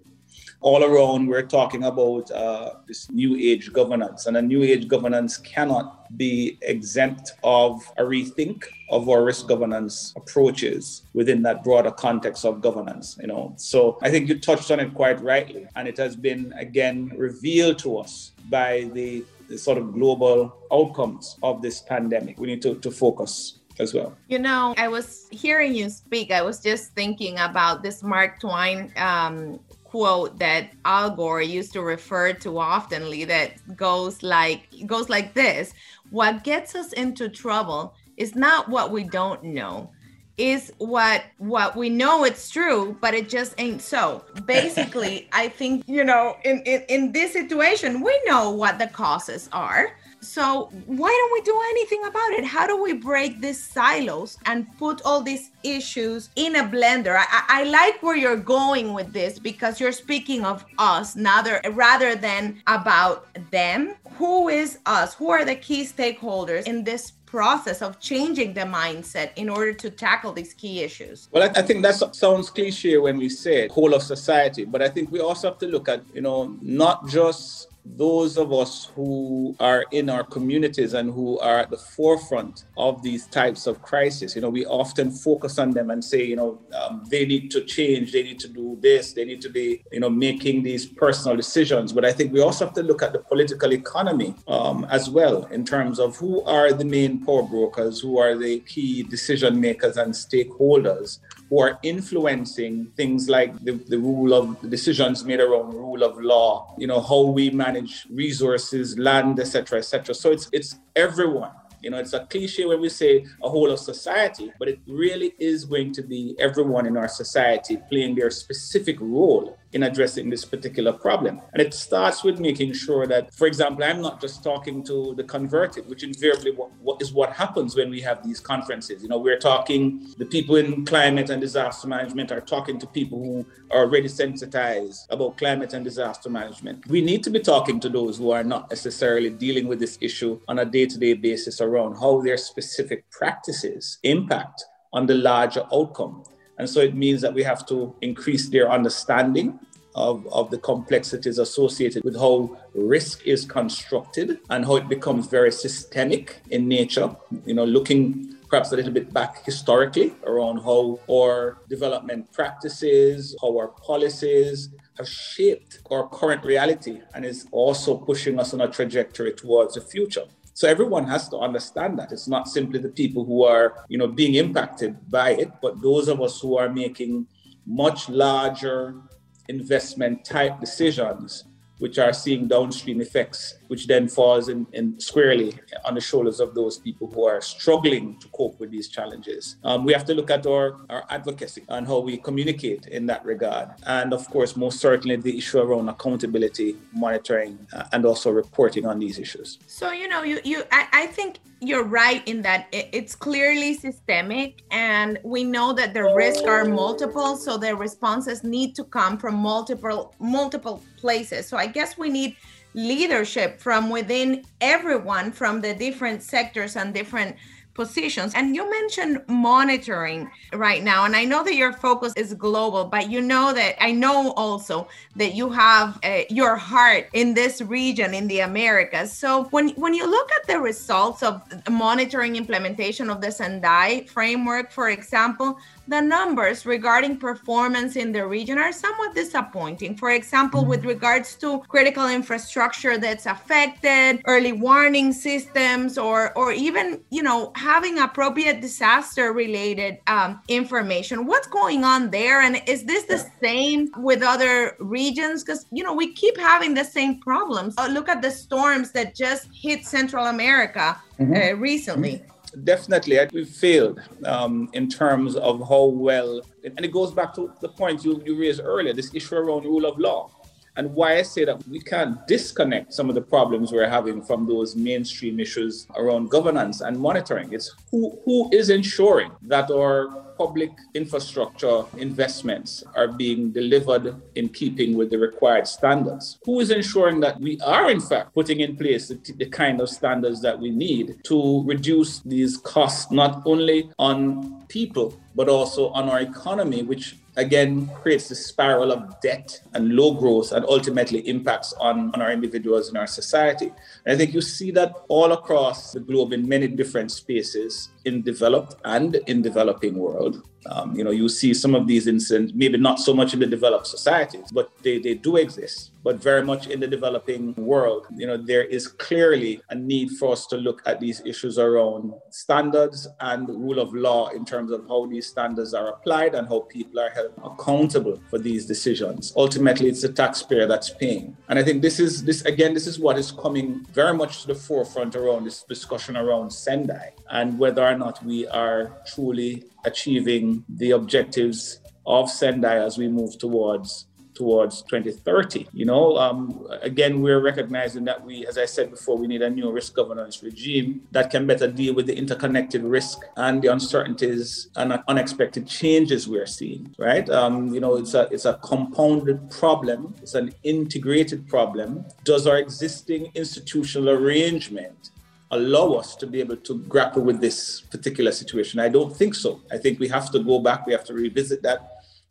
All 0.62 0.84
around, 0.84 1.26
we're 1.26 1.46
talking 1.46 1.84
about 1.84 2.30
uh, 2.30 2.74
this 2.86 3.10
new 3.10 3.34
age 3.34 3.72
governance, 3.72 4.26
and 4.26 4.36
a 4.36 4.42
new 4.42 4.62
age 4.62 4.88
governance 4.88 5.38
cannot 5.38 6.14
be 6.18 6.58
exempt 6.60 7.32
of 7.42 7.80
a 7.96 8.02
rethink 8.02 8.64
of 8.90 9.08
our 9.08 9.24
risk 9.24 9.48
governance 9.48 10.12
approaches 10.16 11.02
within 11.14 11.40
that 11.44 11.64
broader 11.64 11.90
context 11.90 12.44
of 12.44 12.60
governance. 12.60 13.16
You 13.18 13.28
know, 13.28 13.54
so 13.56 13.98
I 14.02 14.10
think 14.10 14.28
you 14.28 14.38
touched 14.38 14.70
on 14.70 14.80
it 14.80 14.92
quite 14.92 15.22
rightly, 15.22 15.66
and 15.76 15.88
it 15.88 15.96
has 15.96 16.14
been 16.14 16.52
again 16.58 17.12
revealed 17.16 17.78
to 17.78 17.96
us 17.96 18.32
by 18.50 18.90
the, 18.92 19.24
the 19.48 19.56
sort 19.56 19.78
of 19.78 19.94
global 19.94 20.54
outcomes 20.70 21.38
of 21.42 21.62
this 21.62 21.80
pandemic. 21.80 22.38
We 22.38 22.48
need 22.48 22.60
to, 22.62 22.74
to 22.74 22.90
focus 22.90 23.60
as 23.78 23.94
well. 23.94 24.14
You 24.28 24.38
know, 24.38 24.74
I 24.76 24.88
was 24.88 25.26
hearing 25.30 25.74
you 25.74 25.88
speak. 25.88 26.30
I 26.30 26.42
was 26.42 26.60
just 26.60 26.92
thinking 26.92 27.38
about 27.38 27.82
this 27.82 28.02
Mark 28.02 28.40
Twain 28.40 28.92
um, 28.96 29.58
quote 29.90 30.38
that 30.38 30.70
Al 30.84 31.10
Gore 31.10 31.42
used 31.42 31.72
to 31.72 31.82
refer 31.82 32.32
to 32.34 32.50
oftenly 32.50 33.26
that 33.26 33.76
goes 33.76 34.22
like 34.22 34.68
goes 34.86 35.08
like 35.08 35.34
this. 35.34 35.74
What 36.10 36.44
gets 36.44 36.76
us 36.76 36.92
into 36.92 37.28
trouble 37.28 37.94
is 38.16 38.36
not 38.36 38.68
what 38.68 38.92
we 38.92 39.02
don't 39.02 39.42
know 39.42 39.90
is 40.38 40.72
what 40.78 41.24
what 41.38 41.76
we 41.76 41.90
know 41.90 42.24
it's 42.24 42.48
true 42.48 42.96
but 43.02 43.12
it 43.12 43.28
just 43.28 43.54
ain't 43.58 43.82
so 43.82 44.24
basically 44.46 45.28
i 45.32 45.46
think 45.48 45.84
you 45.86 46.02
know 46.02 46.34
in, 46.44 46.62
in 46.64 46.82
in 46.88 47.12
this 47.12 47.32
situation 47.32 48.00
we 48.00 48.18
know 48.24 48.50
what 48.50 48.78
the 48.78 48.86
causes 48.86 49.50
are 49.52 49.98
so 50.20 50.70
why 50.86 51.08
don't 51.08 51.32
we 51.32 51.42
do 51.42 51.60
anything 51.70 52.04
about 52.04 52.30
it? 52.32 52.44
How 52.44 52.66
do 52.66 52.82
we 52.82 52.92
break 52.92 53.40
these 53.40 53.62
silos 53.62 54.38
and 54.46 54.66
put 54.78 55.00
all 55.04 55.22
these 55.22 55.50
issues 55.62 56.30
in 56.36 56.56
a 56.56 56.64
blender? 56.64 57.16
I, 57.16 57.44
I 57.48 57.64
like 57.64 58.02
where 58.02 58.16
you're 58.16 58.36
going 58.36 58.92
with 58.92 59.12
this 59.12 59.38
because 59.38 59.80
you're 59.80 59.92
speaking 59.92 60.44
of 60.44 60.64
us, 60.78 61.16
rather 61.16 61.60
rather 61.72 62.14
than 62.14 62.62
about 62.66 63.26
them. 63.50 63.94
Who 64.18 64.48
is 64.48 64.78
us? 64.84 65.14
Who 65.14 65.30
are 65.30 65.44
the 65.44 65.56
key 65.56 65.84
stakeholders 65.84 66.64
in 66.64 66.84
this 66.84 67.12
process 67.30 67.80
of 67.80 68.00
changing 68.00 68.52
the 68.54 68.62
mindset 68.62 69.30
in 69.36 69.48
order 69.48 69.72
to 69.72 69.88
tackle 69.88 70.32
these 70.32 70.52
key 70.52 70.82
issues? 70.82 71.28
Well, 71.30 71.44
I, 71.44 71.60
I, 71.60 71.62
think 71.62 71.82
that 71.82 71.94
sounds 72.14 72.50
cliche 72.50 72.98
when 72.98 73.18
we 73.18 73.28
say 73.28 73.64
it, 73.64 73.70
whole 73.70 73.94
of 73.94 74.02
society, 74.02 74.64
but 74.64 74.82
I 74.82 74.88
think 74.88 75.12
we 75.12 75.20
also 75.20 75.48
have 75.48 75.58
to 75.58 75.66
look 75.66 75.88
at, 75.88 76.02
you 76.12 76.22
know, 76.22 76.56
not 76.60 77.08
just 77.08 77.68
those 77.84 78.36
of 78.36 78.52
us 78.52 78.90
who 78.94 79.56
are 79.58 79.84
in 79.90 80.08
our 80.08 80.24
communities 80.24 80.94
and 80.94 81.12
who 81.12 81.38
are 81.40 81.58
at 81.58 81.70
the 81.70 81.76
forefront 81.76 82.64
of 82.76 83.02
these 83.02 83.26
types 83.26 83.66
of 83.66 83.82
crises, 83.82 84.34
you 84.34 84.42
know, 84.42 84.48
we 84.48 84.66
often 84.66 85.10
focus 85.10 85.58
on 85.58 85.70
them 85.70 85.90
and 85.90 86.04
say, 86.04 86.22
you 86.22 86.36
know, 86.36 86.60
um, 86.72 87.04
they 87.10 87.24
need 87.26 87.50
to 87.50 87.64
change, 87.64 88.12
they 88.12 88.22
need 88.22 88.38
to 88.40 88.48
do 88.48 88.78
this, 88.80 89.12
they 89.12 89.24
need 89.24 89.40
to 89.40 89.48
be, 89.48 89.82
you 89.92 90.00
know, 90.00 90.10
making 90.10 90.62
these 90.62 90.86
personal 90.86 91.36
decisions. 91.36 91.92
But 91.92 92.04
I 92.04 92.12
think 92.12 92.32
we 92.32 92.40
also 92.40 92.66
have 92.66 92.74
to 92.74 92.82
look 92.82 93.02
at 93.02 93.12
the 93.12 93.20
political 93.20 93.72
economy 93.72 94.34
um, 94.46 94.86
as 94.90 95.08
well 95.08 95.44
in 95.46 95.64
terms 95.64 95.98
of 95.98 96.16
who 96.16 96.42
are 96.42 96.72
the 96.72 96.84
main 96.84 97.24
power 97.24 97.42
brokers, 97.42 98.00
who 98.00 98.18
are 98.18 98.36
the 98.36 98.60
key 98.60 99.02
decision 99.02 99.60
makers 99.60 99.96
and 99.96 100.12
stakeholders 100.12 101.18
who 101.50 101.60
are 101.60 101.78
influencing 101.82 102.86
things 102.96 103.28
like 103.28 103.52
the, 103.64 103.72
the 103.72 103.98
rule 103.98 104.32
of 104.32 104.60
the 104.62 104.68
decisions 104.68 105.24
made 105.24 105.40
around 105.40 105.74
rule 105.74 106.02
of 106.02 106.18
law, 106.22 106.74
you 106.78 106.86
know, 106.86 107.00
how 107.00 107.22
we 107.22 107.50
manage 107.50 108.06
resources, 108.08 108.96
land, 108.98 109.38
etc., 109.40 109.78
etc. 109.80 110.14
So 110.14 110.30
it's 110.30 110.48
it's 110.52 110.78
everyone 110.96 111.50
you 111.82 111.90
know, 111.90 111.98
it's 111.98 112.12
a 112.12 112.26
cliche 112.26 112.66
when 112.66 112.80
we 112.80 112.88
say 112.88 113.24
a 113.42 113.48
whole 113.48 113.70
of 113.70 113.78
society, 113.78 114.52
but 114.58 114.68
it 114.68 114.80
really 114.86 115.34
is 115.38 115.64
going 115.64 115.92
to 115.94 116.02
be 116.02 116.36
everyone 116.38 116.86
in 116.86 116.96
our 116.96 117.08
society 117.08 117.78
playing 117.88 118.14
their 118.14 118.30
specific 118.30 119.00
role 119.00 119.56
in 119.72 119.84
addressing 119.84 120.28
this 120.30 120.44
particular 120.44 120.92
problem. 120.92 121.40
And 121.52 121.62
it 121.62 121.72
starts 121.72 122.24
with 122.24 122.40
making 122.40 122.72
sure 122.72 123.06
that, 123.06 123.32
for 123.34 123.46
example, 123.46 123.84
I'm 123.84 124.00
not 124.00 124.20
just 124.20 124.42
talking 124.42 124.82
to 124.84 125.14
the 125.16 125.24
converted, 125.24 125.88
which 125.88 126.02
invariably 126.02 126.52
what, 126.52 126.70
what 126.80 127.00
is 127.00 127.12
what 127.12 127.32
happens 127.32 127.76
when 127.76 127.90
we 127.90 128.00
have 128.00 128.24
these 128.24 128.40
conferences. 128.40 129.02
You 129.02 129.08
know, 129.08 129.18
we're 129.18 129.38
talking, 129.38 130.12
the 130.18 130.26
people 130.26 130.56
in 130.56 130.84
climate 130.84 131.30
and 131.30 131.40
disaster 131.40 131.86
management 131.86 132.32
are 132.32 132.40
talking 132.40 132.78
to 132.80 132.86
people 132.86 133.18
who 133.18 133.46
are 133.70 133.84
already 133.84 134.08
sensitized 134.08 135.06
about 135.10 135.38
climate 135.38 135.72
and 135.72 135.84
disaster 135.84 136.28
management. 136.28 136.86
We 136.88 137.00
need 137.00 137.22
to 137.24 137.30
be 137.30 137.40
talking 137.40 137.78
to 137.80 137.88
those 137.88 138.18
who 138.18 138.32
are 138.32 138.44
not 138.44 138.70
necessarily 138.70 139.30
dealing 139.30 139.68
with 139.68 139.78
this 139.78 139.98
issue 140.00 140.40
on 140.48 140.58
a 140.58 140.64
day 140.64 140.86
to 140.86 140.98
day 140.98 141.14
basis 141.14 141.60
around 141.60 141.94
how 141.94 142.20
their 142.20 142.36
specific 142.36 143.08
practices 143.10 143.98
impact 144.02 144.64
on 144.92 145.06
the 145.06 145.14
larger 145.14 145.64
outcome. 145.72 146.24
And 146.60 146.68
so 146.68 146.80
it 146.80 146.94
means 146.94 147.22
that 147.22 147.32
we 147.32 147.42
have 147.42 147.64
to 147.68 147.96
increase 148.02 148.50
their 148.50 148.70
understanding 148.70 149.58
of, 149.94 150.26
of 150.30 150.50
the 150.50 150.58
complexities 150.58 151.38
associated 151.38 152.04
with 152.04 152.14
how 152.14 152.54
risk 152.74 153.26
is 153.26 153.46
constructed 153.46 154.40
and 154.50 154.66
how 154.66 154.76
it 154.76 154.86
becomes 154.86 155.26
very 155.26 155.52
systemic 155.52 156.42
in 156.50 156.68
nature. 156.68 157.16
You 157.46 157.54
know, 157.54 157.64
looking 157.64 158.36
perhaps 158.50 158.72
a 158.72 158.76
little 158.76 158.92
bit 158.92 159.10
back 159.10 159.42
historically 159.42 160.12
around 160.24 160.58
how 160.58 161.00
our 161.10 161.56
development 161.70 162.30
practices, 162.30 163.34
how 163.40 163.56
our 163.56 163.68
policies 163.68 164.68
have 164.98 165.08
shaped 165.08 165.80
our 165.90 166.06
current 166.10 166.44
reality 166.44 167.00
and 167.14 167.24
is 167.24 167.46
also 167.52 167.96
pushing 167.96 168.38
us 168.38 168.52
on 168.52 168.60
a 168.60 168.68
trajectory 168.68 169.32
towards 169.32 169.76
the 169.76 169.80
future. 169.80 170.26
So 170.60 170.68
everyone 170.68 171.06
has 171.06 171.26
to 171.30 171.38
understand 171.38 171.98
that. 171.98 172.12
It's 172.12 172.28
not 172.28 172.46
simply 172.46 172.80
the 172.80 172.90
people 172.90 173.24
who 173.24 173.44
are, 173.44 173.82
you 173.88 173.96
know, 173.96 174.06
being 174.06 174.34
impacted 174.34 174.94
by 175.10 175.30
it, 175.30 175.50
but 175.62 175.80
those 175.80 176.06
of 176.06 176.20
us 176.20 176.38
who 176.38 176.58
are 176.58 176.68
making 176.68 177.26
much 177.64 178.10
larger 178.10 179.00
investment 179.48 180.22
type 180.22 180.60
decisions 180.60 181.44
which 181.80 181.98
are 181.98 182.12
seeing 182.12 182.46
downstream 182.46 183.00
effects, 183.00 183.58
which 183.68 183.86
then 183.86 184.06
falls 184.06 184.48
in, 184.48 184.66
in 184.72 184.98
squarely 185.00 185.58
on 185.84 185.94
the 185.94 186.00
shoulders 186.00 186.38
of 186.38 186.54
those 186.54 186.78
people 186.78 187.10
who 187.10 187.24
are 187.26 187.40
struggling 187.40 188.18
to 188.20 188.28
cope 188.28 188.58
with 188.60 188.70
these 188.70 188.88
challenges. 188.88 189.56
Um, 189.64 189.84
we 189.84 189.92
have 189.92 190.04
to 190.04 190.14
look 190.14 190.30
at 190.30 190.46
our, 190.46 190.76
our 190.88 191.04
advocacy 191.10 191.64
and 191.68 191.86
how 191.86 191.98
we 191.98 192.18
communicate 192.18 192.86
in 192.86 193.06
that 193.06 193.24
regard. 193.24 193.70
And 193.86 194.12
of 194.12 194.28
course, 194.30 194.56
most 194.56 194.78
certainly 194.78 195.16
the 195.16 195.36
issue 195.36 195.58
around 195.58 195.88
accountability, 195.88 196.76
monitoring, 196.92 197.58
uh, 197.72 197.84
and 197.92 198.04
also 198.04 198.30
reporting 198.30 198.86
on 198.86 198.98
these 198.98 199.18
issues. 199.18 199.58
So, 199.66 199.90
you 199.92 200.08
know, 200.08 200.22
you, 200.22 200.40
you 200.44 200.62
I, 200.70 200.86
I 200.92 201.06
think 201.06 201.38
you're 201.60 201.84
right 201.84 202.26
in 202.26 202.40
that 202.40 202.66
it's 202.72 203.14
clearly 203.14 203.74
systemic 203.74 204.62
and 204.70 205.18
we 205.22 205.44
know 205.44 205.74
that 205.74 205.92
the 205.92 206.02
risks 206.14 206.42
are 206.42 206.64
multiple 206.64 207.36
so 207.36 207.58
the 207.58 207.76
responses 207.76 208.42
need 208.42 208.74
to 208.74 208.82
come 208.82 209.18
from 209.18 209.34
multiple 209.34 210.14
multiple 210.18 210.82
places 210.96 211.46
so 211.46 211.58
i 211.58 211.66
guess 211.70 211.96
we 211.96 212.10
need 212.10 212.36
leadership 212.74 213.60
from 213.60 213.90
within 213.90 214.44
everyone 214.60 215.32
from 215.32 215.60
the 215.60 215.74
different 215.74 216.22
sectors 216.22 216.76
and 216.76 216.94
different 216.94 217.36
positions. 217.74 218.34
And 218.34 218.54
you 218.54 218.68
mentioned 218.70 219.22
monitoring 219.28 220.30
right 220.52 220.82
now. 220.82 221.04
And 221.04 221.16
I 221.16 221.24
know 221.24 221.42
that 221.44 221.54
your 221.54 221.72
focus 221.72 222.12
is 222.16 222.34
global, 222.34 222.84
but 222.84 223.10
you 223.10 223.20
know 223.20 223.52
that 223.54 223.82
I 223.82 223.92
know 223.92 224.32
also 224.32 224.88
that 225.16 225.34
you 225.34 225.50
have 225.50 225.98
uh, 226.04 226.22
your 226.28 226.56
heart 226.56 227.08
in 227.14 227.32
this 227.32 227.62
region 227.62 228.12
in 228.12 228.28
the 228.28 228.40
Americas. 228.40 229.12
So 229.12 229.44
when, 229.44 229.70
when 229.70 229.94
you 229.94 230.06
look 230.10 230.30
at 230.32 230.46
the 230.46 230.58
results 230.58 231.22
of 231.22 231.42
monitoring 231.70 232.36
implementation 232.36 233.08
of 233.08 233.20
the 233.20 233.32
Sendai 233.32 234.04
framework, 234.06 234.70
for 234.70 234.90
example, 234.90 235.58
the 235.90 236.00
numbers 236.00 236.64
regarding 236.64 237.16
performance 237.16 237.96
in 237.96 238.12
the 238.12 238.24
region 238.24 238.58
are 238.58 238.72
somewhat 238.72 239.12
disappointing. 239.12 239.96
For 239.96 240.10
example, 240.10 240.64
with 240.64 240.84
regards 240.84 241.34
to 241.36 241.58
critical 241.68 242.08
infrastructure 242.08 242.96
that's 242.96 243.26
affected, 243.26 244.22
early 244.26 244.52
warning 244.52 245.12
systems, 245.12 245.98
or 245.98 246.32
or 246.38 246.52
even 246.52 247.02
you 247.10 247.24
know 247.24 247.50
having 247.56 247.98
appropriate 247.98 248.60
disaster 248.60 249.32
related 249.32 249.98
um, 250.06 250.40
information. 250.46 251.26
What's 251.26 251.48
going 251.48 251.82
on 251.82 252.10
there, 252.10 252.40
and 252.40 252.62
is 252.68 252.84
this 252.84 253.04
the 253.04 253.26
same 253.42 253.90
with 253.96 254.22
other 254.22 254.76
regions? 254.78 255.42
Because 255.42 255.66
you 255.72 255.82
know 255.82 255.92
we 255.92 256.12
keep 256.12 256.38
having 256.38 256.72
the 256.74 256.84
same 256.84 257.18
problems. 257.20 257.74
Uh, 257.76 257.88
look 257.88 258.08
at 258.08 258.22
the 258.22 258.30
storms 258.30 258.92
that 258.92 259.16
just 259.16 259.48
hit 259.52 259.84
Central 259.84 260.26
America 260.26 260.96
mm-hmm. 261.18 261.34
uh, 261.34 261.58
recently. 261.58 262.14
Mm-hmm 262.18 262.39
definitely 262.50 263.18
we 263.32 263.44
failed 263.44 264.00
um, 264.24 264.68
in 264.72 264.88
terms 264.88 265.36
of 265.36 265.60
how 265.68 265.84
well 265.84 266.40
and 266.64 266.84
it 266.84 266.92
goes 266.92 267.12
back 267.12 267.34
to 267.34 267.52
the 267.60 267.68
point 267.68 268.04
you, 268.04 268.22
you 268.24 268.38
raised 268.38 268.60
earlier 268.62 268.92
this 268.92 269.14
issue 269.14 269.36
around 269.36 269.64
rule 269.64 269.86
of 269.86 269.98
law 269.98 270.30
and 270.76 270.94
why 270.94 271.16
I 271.18 271.22
say 271.22 271.44
that 271.44 271.66
we 271.68 271.80
can't 271.80 272.26
disconnect 272.26 272.92
some 272.92 273.08
of 273.08 273.14
the 273.14 273.22
problems 273.22 273.72
we're 273.72 273.88
having 273.88 274.22
from 274.22 274.46
those 274.46 274.76
mainstream 274.76 275.40
issues 275.40 275.86
around 275.96 276.30
governance 276.30 276.80
and 276.80 276.98
monitoring. 276.98 277.52
It's 277.52 277.74
who, 277.90 278.18
who 278.24 278.48
is 278.52 278.70
ensuring 278.70 279.32
that 279.42 279.70
our 279.70 280.08
public 280.40 280.70
infrastructure 280.94 281.84
investments 281.98 282.82
are 282.96 283.08
being 283.08 283.50
delivered 283.52 284.04
in 284.36 284.48
keeping 284.48 284.96
with 284.96 285.10
the 285.10 285.18
required 285.18 285.66
standards? 285.68 286.38
Who 286.46 286.60
is 286.60 286.70
ensuring 286.70 287.20
that 287.20 287.38
we 287.38 287.60
are, 287.60 287.90
in 287.90 288.00
fact, 288.00 288.32
putting 288.32 288.60
in 288.60 288.74
place 288.74 289.08
the, 289.08 289.16
the 289.36 289.44
kind 289.44 289.82
of 289.82 289.90
standards 289.90 290.40
that 290.40 290.58
we 290.58 290.70
need 290.70 291.22
to 291.24 291.62
reduce 291.66 292.20
these 292.20 292.56
costs, 292.56 293.10
not 293.12 293.42
only 293.44 293.90
on 293.98 294.64
people, 294.68 295.20
but 295.34 295.50
also 295.50 295.88
on 295.90 296.08
our 296.08 296.20
economy, 296.20 296.82
which 296.82 297.16
again 297.40 297.88
creates 298.02 298.28
the 298.28 298.34
spiral 298.34 298.92
of 298.92 299.20
debt 299.20 299.60
and 299.74 299.94
low 299.96 300.14
growth 300.14 300.52
and 300.52 300.64
ultimately 300.66 301.20
impacts 301.28 301.72
on, 301.74 302.10
on 302.14 302.22
our 302.22 302.32
individuals 302.32 302.88
and 302.88 302.98
our 302.98 303.06
society. 303.06 303.72
And 304.04 304.14
I 304.14 304.16
think 304.16 304.34
you 304.34 304.40
see 304.40 304.70
that 304.72 304.94
all 305.08 305.32
across 305.32 305.92
the 305.92 306.00
globe 306.00 306.32
in 306.32 306.48
many 306.48 306.68
different 306.68 307.10
spaces 307.10 307.90
in 308.04 308.22
developed 308.22 308.76
and 308.84 309.16
in 309.26 309.42
developing 309.42 309.94
world. 309.94 310.42
Um, 310.66 310.94
you 310.94 311.04
know, 311.04 311.10
you 311.10 311.28
see 311.28 311.54
some 311.54 311.74
of 311.74 311.86
these 311.86 312.06
incidents, 312.06 312.52
maybe 312.54 312.76
not 312.76 312.98
so 312.98 313.14
much 313.14 313.32
in 313.32 313.40
the 313.40 313.46
developed 313.46 313.86
societies, 313.86 314.52
but 314.52 314.70
they, 314.82 314.98
they 314.98 315.14
do 315.14 315.36
exist. 315.36 315.92
But 316.02 316.16
very 316.16 316.42
much 316.42 316.66
in 316.66 316.80
the 316.80 316.86
developing 316.86 317.54
world, 317.56 318.06
you 318.14 318.26
know, 318.26 318.36
there 318.36 318.64
is 318.64 318.88
clearly 318.88 319.60
a 319.70 319.74
need 319.74 320.12
for 320.12 320.32
us 320.32 320.46
to 320.46 320.56
look 320.56 320.82
at 320.86 320.98
these 320.98 321.20
issues 321.26 321.58
around 321.58 322.12
standards 322.30 323.06
and 323.20 323.48
rule 323.48 323.78
of 323.78 323.92
law 323.94 324.28
in 324.28 324.44
terms 324.44 324.70
of 324.70 324.86
how 324.88 325.06
these 325.06 325.26
standards 325.26 325.74
are 325.74 325.88
applied 325.88 326.34
and 326.34 326.48
how 326.48 326.60
people 326.60 327.00
are 327.00 327.10
held 327.10 327.32
accountable 327.44 328.20
for 328.30 328.38
these 328.38 328.64
decisions. 328.66 329.32
Ultimately, 329.36 329.88
it's 329.88 330.02
the 330.02 330.12
taxpayer 330.12 330.66
that's 330.66 330.90
paying. 330.90 331.36
And 331.48 331.58
I 331.58 331.62
think 331.62 331.82
this 331.82 332.00
is 332.00 332.24
this 332.24 332.42
again, 332.42 332.72
this 332.72 332.86
is 332.86 332.98
what 332.98 333.18
is 333.18 333.30
coming 333.30 333.84
very 333.92 334.14
much 334.14 334.42
to 334.42 334.46
the 334.48 334.54
forefront 334.54 335.16
around 335.16 335.44
this 335.44 335.62
discussion 335.64 336.16
around 336.16 336.50
Sendai 336.50 337.12
and 337.30 337.58
whether 337.58 337.82
or 337.82 337.96
not 338.00 338.24
we 338.24 338.46
are 338.48 338.80
truly 339.14 339.64
achieving 339.84 340.64
the 340.68 340.90
objectives 340.90 341.80
of 342.06 342.30
Sendai 342.30 342.76
as 342.84 342.98
we 342.98 343.08
move 343.08 343.38
towards 343.38 344.06
towards 344.40 344.80
2030. 344.82 345.68
You 345.74 345.84
know, 345.84 346.16
um, 346.16 346.66
again, 346.80 347.20
we're 347.20 347.40
recognizing 347.40 348.04
that 348.04 348.24
we, 348.24 348.46
as 348.46 348.56
I 348.56 348.64
said 348.64 348.90
before, 348.90 349.18
we 349.18 349.26
need 349.26 349.42
a 349.42 349.50
new 349.50 349.70
risk 349.70 349.94
governance 349.94 350.42
regime 350.42 351.02
that 351.12 351.30
can 351.30 351.46
better 351.46 351.68
deal 351.70 351.92
with 351.94 352.06
the 352.06 352.16
interconnected 352.16 352.82
risk 352.82 353.18
and 353.36 353.60
the 353.60 353.68
uncertainties 353.68 354.68
and 354.76 354.88
unexpected 355.08 355.66
changes 355.66 356.26
we're 356.26 356.46
seeing. 356.46 356.94
Right? 356.98 357.28
Um, 357.28 357.54
you 357.74 357.80
know, 357.80 357.96
it's 357.96 358.14
a 358.14 358.22
it's 358.34 358.46
a 358.46 358.54
compounded 358.70 359.50
problem. 359.50 360.14
It's 360.22 360.34
an 360.34 360.54
integrated 360.62 361.46
problem. 361.46 362.06
Does 362.24 362.46
our 362.46 362.56
existing 362.56 363.30
institutional 363.34 364.08
arrangement 364.08 365.10
allow 365.50 365.94
us 365.94 366.14
to 366.16 366.26
be 366.26 366.40
able 366.40 366.56
to 366.56 366.78
grapple 366.80 367.22
with 367.22 367.40
this 367.40 367.80
particular 367.80 368.32
situation? 368.32 368.80
I 368.80 368.88
don't 368.88 369.14
think 369.14 369.34
so. 369.34 369.60
I 369.70 369.78
think 369.78 369.98
we 369.98 370.08
have 370.08 370.30
to 370.32 370.38
go 370.42 370.60
back, 370.60 370.86
we 370.86 370.92
have 370.92 371.04
to 371.04 371.14
revisit 371.14 371.62
that. 371.62 371.88